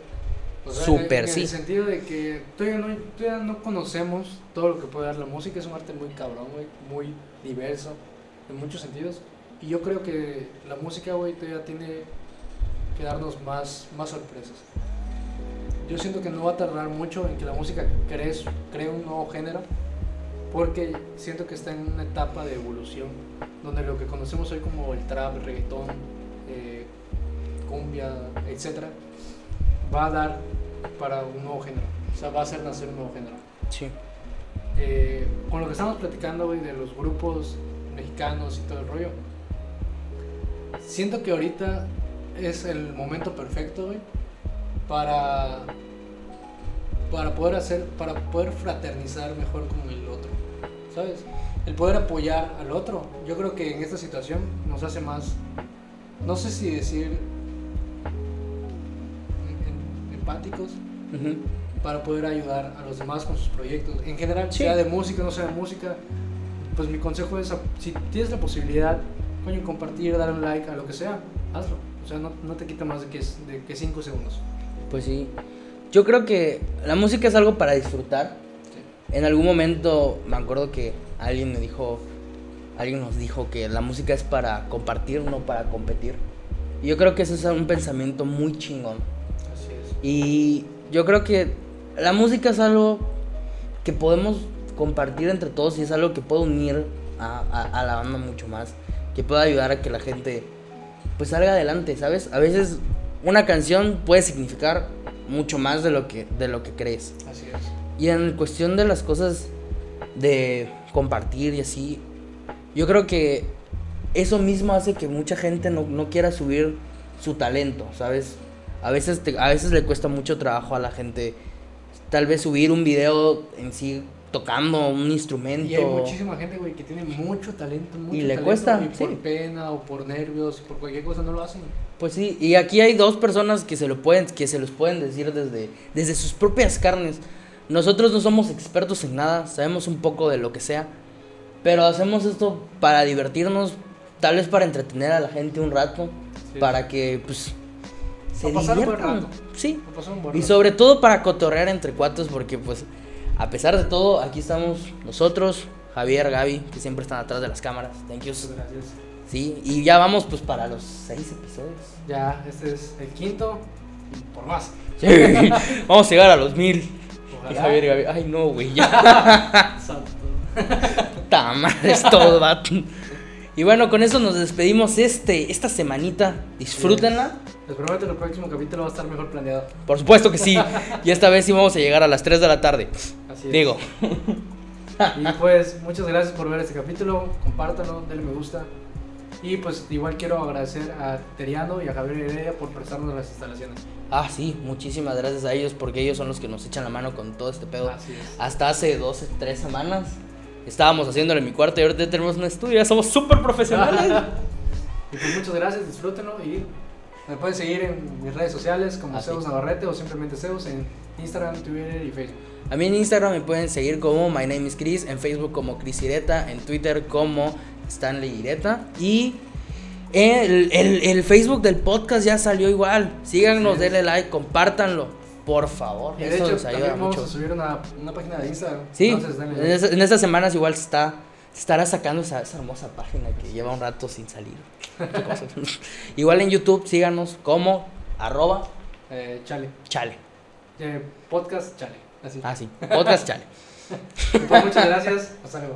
O 0.65 0.71
sea, 0.71 0.85
en- 0.85 0.99
Súper, 1.01 1.23
en, 1.25 1.27
sí. 1.29 1.41
el 1.41 1.47
sentido 1.47 1.85
de 1.85 1.99
que 2.01 2.41
todavía 2.57 2.79
no, 2.79 2.95
todavía 3.17 3.43
no 3.43 3.61
conocemos 3.61 4.39
todo 4.53 4.69
lo 4.69 4.79
que 4.79 4.87
puede 4.87 5.07
dar 5.07 5.17
la 5.17 5.25
música. 5.25 5.59
Es 5.59 5.65
un 5.65 5.73
arte 5.73 5.93
muy 5.93 6.09
cabrón, 6.09 6.47
güey. 6.53 6.65
Muy 6.89 7.13
diverso 7.43 7.91
en 8.49 8.57
muchos 8.57 8.81
sentidos. 8.81 9.21
Y 9.61 9.67
yo 9.67 9.81
creo 9.81 10.01
que 10.03 10.47
la 10.67 10.75
música, 10.75 11.13
güey, 11.13 11.33
todavía 11.33 11.63
tiene 11.65 12.01
que 12.97 13.03
darnos 13.03 13.41
más, 13.43 13.87
más 13.97 14.09
sorpresas. 14.09 14.55
Yo 15.89 15.97
siento 15.99 16.21
que 16.21 16.29
no 16.31 16.45
va 16.45 16.53
a 16.53 16.57
tardar 16.57 16.89
mucho 16.89 17.27
en 17.27 17.37
que 17.37 17.45
la 17.45 17.53
música 17.53 17.85
cree, 18.09 18.33
cree 18.71 18.89
un 18.89 19.05
nuevo 19.05 19.27
género. 19.29 19.61
Porque 20.51 20.95
siento 21.17 21.45
que 21.45 21.53
está 21.55 21.71
en 21.73 21.91
una 21.93 22.03
etapa 22.03 22.45
de 22.45 22.55
evolución. 22.55 23.09
Donde 23.63 23.83
lo 23.83 23.97
que 23.97 24.05
conocemos 24.05 24.51
hoy 24.51 24.59
como 24.59 24.93
el 24.93 25.05
trap, 25.05 25.35
el 25.35 25.43
reggaetón, 25.43 25.87
cumbia, 27.69 28.13
etcétera, 28.47 28.89
va 29.93 30.05
a 30.07 30.09
dar 30.11 30.39
para 30.99 31.23
un 31.23 31.43
nuevo 31.43 31.61
género. 31.61 31.87
O 32.13 32.17
sea, 32.17 32.29
va 32.29 32.41
a 32.41 32.43
hacer 32.43 32.61
nacer 32.63 32.89
un 32.89 32.95
nuevo 32.95 33.11
género. 33.13 33.35
Sí. 33.69 33.89
Eh, 34.77 35.27
con 35.49 35.61
lo 35.61 35.67
que 35.67 35.73
estamos 35.73 35.97
platicando, 35.97 36.47
güey, 36.47 36.59
de 36.59 36.73
los 36.73 36.95
grupos 36.95 37.55
mexicanos 37.95 38.61
y 38.63 38.67
todo 38.67 38.79
el 38.79 38.87
rollo, 38.87 39.09
siento 40.81 41.23
que 41.23 41.31
ahorita 41.31 41.87
es 42.39 42.65
el 42.65 42.93
momento 42.93 43.35
perfecto, 43.35 43.87
güey, 43.87 43.99
para, 44.87 45.59
para 47.11 47.33
poder 47.35 47.55
hacer, 47.55 47.85
para 47.97 48.13
poder 48.31 48.51
fraternizar 48.51 49.35
mejor 49.35 49.67
con 49.67 49.89
el 49.89 50.07
otro, 50.07 50.29
¿sabes? 50.93 51.23
El 51.65 51.73
poder 51.73 51.95
apoyar 51.95 52.55
al 52.59 52.71
otro. 52.71 53.07
Yo 53.25 53.37
creo 53.37 53.55
que 53.55 53.75
en 53.75 53.81
esta 53.81 53.97
situación 53.97 54.41
nos 54.67 54.83
hace 54.83 54.99
más, 54.99 55.33
no 56.25 56.35
sé 56.35 56.51
si 56.51 56.69
decir 56.69 57.17
em- 60.25 60.29
em- 60.31 60.35
empáticos, 60.35 60.69
Ujú. 61.13 61.35
para 61.83 62.03
poder 62.03 62.25
ayudar 62.25 62.75
a 62.77 62.85
los 62.85 62.97
demás 62.99 63.25
con 63.25 63.37
sus 63.37 63.49
proyectos. 63.49 63.95
En 64.05 64.17
general, 64.17 64.47
Sí. 64.51 64.59
sea 64.59 64.75
de 64.75 64.85
música, 64.85 65.23
no 65.23 65.31
sea 65.31 65.45
de 65.47 65.53
música, 65.53 65.95
pues 66.75 66.89
mi 66.89 66.97
consejo 66.97 67.37
es, 67.39 67.53
si 67.79 67.93
tienes 68.11 68.31
la 68.31 68.37
posibilidad, 68.39 68.97
coño, 69.43 69.61
compartir, 69.63 70.17
dar 70.17 70.31
un 70.31 70.41
like 70.41 70.69
a 70.69 70.75
lo 70.75 70.85
que 70.85 70.93
sea, 70.93 71.19
hazlo. 71.53 71.75
O 72.03 72.07
sea, 72.07 72.17
no, 72.19 72.31
no 72.43 72.53
te 72.55 72.65
quita 72.65 72.85
más 72.85 73.01
de 73.01 73.07
que, 73.07 73.19
de 73.19 73.63
que 73.67 73.75
cinco 73.75 74.01
segundos. 74.01 74.39
Pues 74.91 75.05
sí. 75.05 75.27
Yo 75.91 76.03
creo 76.03 76.25
que 76.25 76.61
la 76.85 76.95
música 76.95 77.27
es 77.27 77.35
algo 77.35 77.57
para 77.57 77.73
disfrutar. 77.73 78.35
En 79.11 79.23
algún 79.23 79.45
momento 79.45 80.19
me 80.27 80.35
acuerdo 80.35 80.71
que 80.71 80.93
alguien 81.19 81.53
me 81.53 81.59
dijo, 81.59 81.99
alguien 82.77 82.99
nos 82.99 83.15
dijo 83.17 83.47
que 83.49 83.69
la 83.69 83.81
música 83.81 84.13
es 84.13 84.23
para 84.23 84.67
compartir, 84.69 85.21
no 85.21 85.39
para 85.39 85.63
competir. 85.65 86.15
Y 86.83 86.87
yo 86.87 86.97
creo 86.97 87.15
que 87.15 87.21
ese 87.23 87.35
es 87.35 87.45
un 87.45 87.65
pensamiento 87.65 88.25
muy 88.25 88.57
chingón. 88.57 88.97
Y 90.01 90.65
yo 90.91 91.05
creo 91.05 91.23
que 91.23 91.51
la 91.97 92.13
música 92.13 92.49
es 92.49 92.59
algo 92.59 92.99
que 93.83 93.93
podemos 93.93 94.37
compartir 94.77 95.29
entre 95.29 95.49
todos 95.49 95.77
y 95.77 95.81
es 95.83 95.91
algo 95.91 96.13
que 96.13 96.21
puede 96.21 96.43
unir 96.43 96.85
a, 97.19 97.43
a- 97.51 97.79
a 97.81 97.85
la 97.85 97.95
banda 97.95 98.17
mucho 98.17 98.47
más. 98.47 98.73
Que 99.15 99.23
puede 99.23 99.43
ayudar 99.43 99.71
a 99.71 99.81
que 99.81 99.89
la 99.89 99.99
gente 99.99 100.43
pues 101.17 101.29
salga 101.29 101.51
adelante, 101.53 101.95
¿sabes? 101.95 102.29
A 102.33 102.39
veces 102.39 102.77
una 103.23 103.45
canción 103.45 103.99
puede 104.05 104.21
significar 104.21 104.87
mucho 105.29 105.57
más 105.57 105.81
de 105.83 105.91
lo 105.91 106.07
que, 106.07 106.27
de 106.37 106.47
lo 106.47 106.61
que 106.61 106.71
crees. 106.71 107.13
Así 107.29 107.45
es. 107.45 107.61
Y 107.97 108.09
en 108.09 108.33
cuestión 108.33 108.75
de 108.75 108.85
las 108.85 109.01
cosas 109.03 109.47
de 110.15 110.69
compartir 110.93 111.53
y 111.53 111.61
así, 111.61 111.99
yo 112.75 112.85
creo 112.87 113.07
que 113.07 113.45
eso 114.13 114.37
mismo 114.39 114.73
hace 114.73 114.93
que 114.93 115.07
mucha 115.07 115.35
gente 115.37 115.69
no, 115.69 115.83
no 115.83 116.09
quiera 116.09 116.31
subir 116.31 116.77
su 117.21 117.35
talento, 117.35 117.85
¿sabes? 117.97 118.35
A 118.81 118.91
veces, 118.91 119.21
te- 119.21 119.37
a 119.39 119.47
veces 119.49 119.71
le 119.71 119.83
cuesta 119.83 120.07
mucho 120.07 120.37
trabajo 120.37 120.75
a 120.75 120.79
la 120.79 120.91
gente 120.91 121.33
tal 122.09 122.27
vez 122.27 122.41
subir 122.41 122.71
un 122.71 122.83
video 122.83 123.43
en 123.57 123.73
sí 123.73 124.03
tocando 124.31 124.89
un 124.89 125.09
instrumento. 125.11 125.71
Y 125.71 125.75
hay 125.75 125.85
muchísima 125.85 126.35
gente, 126.37 126.57
güey, 126.57 126.73
que 126.73 126.83
tiene 126.83 127.03
mucho 127.05 127.53
talento, 127.53 127.97
mucho 127.97 128.15
Y 128.15 128.21
le 128.21 128.27
talento, 128.35 128.43
cuesta, 128.45 128.81
y 128.83 128.87
por 128.89 129.09
sí. 129.09 129.17
pena 129.23 129.71
o 129.71 129.81
por 129.83 130.05
nervios, 130.05 130.59
por 130.61 130.77
cualquier 130.77 131.03
cosa 131.05 131.21
no 131.23 131.31
lo 131.31 131.41
hacen. 131.41 131.61
Pues 131.97 132.13
sí, 132.13 132.37
y 132.41 132.55
aquí 132.55 132.81
hay 132.81 132.93
dos 132.93 133.15
personas 133.15 133.63
que 133.63 133.77
se 133.77 133.87
lo 133.87 134.01
pueden, 134.01 134.25
que 134.25 134.47
se 134.47 134.59
los 134.59 134.71
pueden 134.71 134.99
decir 134.99 135.33
desde, 135.33 135.69
desde 135.93 136.13
sus 136.15 136.33
propias 136.33 136.77
carnes. 136.79 137.19
Nosotros 137.69 138.11
no 138.11 138.19
somos 138.19 138.49
expertos 138.51 139.03
en 139.05 139.15
nada, 139.15 139.47
sabemos 139.47 139.87
un 139.87 139.97
poco 139.97 140.29
de 140.29 140.37
lo 140.37 140.51
que 140.51 140.59
sea, 140.59 140.87
pero 141.63 141.85
hacemos 141.85 142.25
esto 142.25 142.61
para 142.81 143.03
divertirnos, 143.03 143.73
tal 144.19 144.35
vez 144.35 144.47
para 144.49 144.65
entretener 144.65 145.13
a 145.13 145.19
la 145.21 145.29
gente 145.29 145.59
un 145.61 145.71
rato, 145.71 146.09
Sí. 146.53 146.59
para 146.59 146.87
que 146.89 147.21
pues 147.25 147.53
se 148.39 148.51
diviertan. 148.51 149.27
Sí. 149.55 149.81
Y 150.33 150.41
sobre 150.41 150.71
todo 150.71 150.99
para 150.99 151.23
cotorrear 151.23 151.69
entre 151.69 151.93
cuates, 151.93 152.27
porque 152.27 152.57
pues 152.57 152.85
a 153.37 153.49
pesar 153.49 153.77
de 153.77 153.83
todo, 153.83 154.21
aquí 154.21 154.39
estamos 154.39 154.79
nosotros, 155.05 155.65
Javier, 155.93 156.29
Gaby, 156.29 156.59
que 156.71 156.79
siempre 156.79 157.03
están 157.03 157.19
atrás 157.19 157.41
de 157.41 157.47
las 157.47 157.61
cámaras. 157.61 157.91
Thank 158.07 158.23
you. 158.23 158.33
Muchas 158.33 158.51
gracias. 158.55 158.85
Sí, 159.29 159.61
y 159.63 159.83
ya 159.83 159.97
vamos 159.97 160.25
pues 160.25 160.41
para 160.41 160.67
los 160.67 160.83
seis 160.83 161.31
episodios. 161.31 161.79
Ya, 162.07 162.43
este 162.47 162.73
es 162.73 162.95
el 162.99 163.07
quinto 163.07 163.59
y 164.15 164.35
por 164.35 164.45
más. 164.45 164.71
Sí, 164.99 165.07
vamos 165.87 166.07
a 166.07 166.09
llegar 166.09 166.29
a 166.31 166.35
los 166.35 166.55
mil. 166.55 166.89
Ojalá. 167.39 167.51
Y 167.51 167.55
Javier, 167.55 167.85
Gaby, 167.87 168.03
ay 168.05 168.25
no, 168.29 168.47
güey, 168.49 168.73
ya. 168.73 169.77
Santo. 169.85 170.11
Puta 171.15 171.53
madre, 171.53 171.91
es 171.91 172.03
todo, 172.03 172.39
vato. 172.39 172.75
Y 173.57 173.63
bueno, 173.63 173.89
con 173.89 174.03
eso 174.03 174.19
nos 174.19 174.35
despedimos 174.35 174.97
este, 174.97 175.49
esta 175.49 175.69
semanita. 175.69 176.35
Disfrútenla. 176.59 177.37
Les 177.67 177.77
prometo 177.77 178.05
que 178.05 178.11
el 178.11 178.17
próximo 178.17 178.49
capítulo 178.49 178.83
va 178.83 178.89
a 178.89 178.91
estar 178.91 179.07
mejor 179.07 179.31
planeado. 179.31 179.65
Por 179.87 179.97
supuesto 179.97 180.29
que 180.29 180.37
sí. 180.37 180.57
Y 181.05 181.11
esta 181.11 181.29
vez 181.29 181.45
sí 181.45 181.53
vamos 181.53 181.73
a 181.75 181.79
llegar 181.79 182.03
a 182.03 182.07
las 182.07 182.21
3 182.21 182.41
de 182.41 182.47
la 182.49 182.59
tarde. 182.59 182.89
Así 183.29 183.47
es. 183.47 183.53
Digo. 183.53 183.77
Y 185.17 185.31
pues 185.39 185.81
muchas 185.83 186.05
gracias 186.05 186.33
por 186.33 186.49
ver 186.49 186.59
este 186.59 186.73
capítulo. 186.73 187.29
Compártanlo, 187.43 188.03
denle 188.09 188.23
me 188.23 188.33
gusta. 188.33 188.65
Y 189.41 189.57
pues 189.57 189.85
igual 189.89 190.17
quiero 190.17 190.37
agradecer 190.41 190.91
a 190.99 191.19
Teriano 191.37 191.81
y 191.81 191.87
a 191.87 191.93
Javier 191.93 192.29
Heredia 192.29 192.57
por 192.57 192.69
prestarnos 192.69 193.13
las 193.13 193.29
instalaciones. 193.29 193.81
Ah, 194.11 194.29
sí, 194.29 194.55
muchísimas 194.63 195.15
gracias 195.15 195.45
a 195.45 195.53
ellos 195.53 195.73
porque 195.73 196.01
ellos 196.01 196.17
son 196.17 196.27
los 196.27 196.39
que 196.39 196.47
nos 196.47 196.65
echan 196.65 196.83
la 196.83 196.89
mano 196.89 197.15
con 197.15 197.37
todo 197.37 197.49
este 197.51 197.65
pedo. 197.65 197.89
Así 197.89 198.13
es. 198.13 198.35
Hasta 198.37 198.69
hace 198.69 198.97
12, 198.97 199.27
3 199.39 199.59
semanas 199.59 200.07
estábamos 200.65 201.07
haciéndolo 201.07 201.39
en 201.39 201.45
mi 201.45 201.51
cuarto 201.51 201.79
y 201.79 201.83
ahorita 201.83 202.09
tenemos 202.09 202.37
un 202.37 202.43
estudio, 202.45 202.75
ya 202.75 202.85
somos 202.85 203.07
súper 203.07 203.41
profesionales. 203.41 204.11
Y 205.11 205.17
pues 205.17 205.37
muchas 205.37 205.53
gracias, 205.55 205.87
disfrútenlo 205.87 206.33
y 206.43 206.63
me 207.29 207.37
pueden 207.37 207.55
seguir 207.55 207.83
en 207.83 208.23
mis 208.23 208.33
redes 208.33 208.51
sociales 208.51 208.97
como. 208.97 209.21
Zeus 209.21 209.45
Navarrete 209.45 209.85
o 209.85 209.93
simplemente 209.93 210.35
Zeus 210.35 210.65
en 210.65 210.85
Instagram, 211.19 211.55
Twitter 211.61 212.03
y 212.05 212.11
Facebook. 212.11 212.35
A 212.69 212.75
mí 212.75 212.87
en 212.87 212.95
Instagram 212.95 213.31
me 213.31 213.39
pueden 213.41 213.69
seguir 213.69 213.99
como 213.99 214.29
My 214.29 214.41
Name 214.47 214.67
is 214.67 214.75
Chris, 214.75 215.05
en 215.05 215.19
Facebook 215.19 215.51
como 215.53 215.77
Chris 215.77 216.01
Ireta, 216.01 216.51
en 216.51 216.59
Twitter 216.59 217.05
como 217.07 217.55
Stanley 217.87 218.39
Ireta 218.39 218.87
y 218.99 219.35
el, 220.11 220.69
el- 220.73 221.03
el 221.03 221.23
Facebook 221.23 221.61
del 221.61 221.75
podcast 221.77 222.25
ya 222.25 222.37
salió 222.37 222.67
igual. 222.69 223.11
Síganos, 223.23 223.79
denle 223.79 224.01
like, 224.03 224.29
compártanlo, 224.29 225.07
por 225.45 225.67
favor, 225.67 226.17
de 226.17 226.35
hecho, 226.35 226.51
nos 226.51 226.65
ayuda 226.65 226.95
mucho. 226.95 227.17
Vamos 227.17 227.31
subir 227.31 227.51
una, 227.51 227.79
una, 228.01 228.11
página 228.11 228.37
de 228.37 228.47
Instagram. 228.47 228.81
Sí, 228.91 229.09
Entonces, 229.09 229.39
en, 229.39 229.65
esa, 229.65 229.87
en, 229.87 230.01
estas 230.01 230.19
semanas 230.19 230.55
igual 230.55 230.73
está, 230.73 231.13
estará 231.55 231.85
sacando 231.85 232.23
esa, 232.23 232.41
hermosa 232.41 232.87
página 232.89 233.29
que 233.41 233.51
lleva 233.51 233.71
un 233.71 233.79
rato 233.79 234.07
sin 234.07 234.27
salir. 234.27 234.55
igual 236.15 236.41
en 236.41 236.49
YouTube, 236.49 236.87
síganos 236.87 237.37
como 237.43 237.85
arroba 238.17 238.67
eh, 239.09 239.41
chale. 239.45 239.69
Chale. 239.87 240.17
Eh, 240.79 241.01
podcast 241.29 241.79
chale. 241.79 241.95
Ah, 242.43 242.55
sí, 242.55 242.67
podcast 242.89 243.27
chale. 243.27 243.43
pues 244.47 244.65
muchas 244.65 244.85
gracias. 244.87 245.33
Hasta 245.43 245.59
luego. 245.59 245.75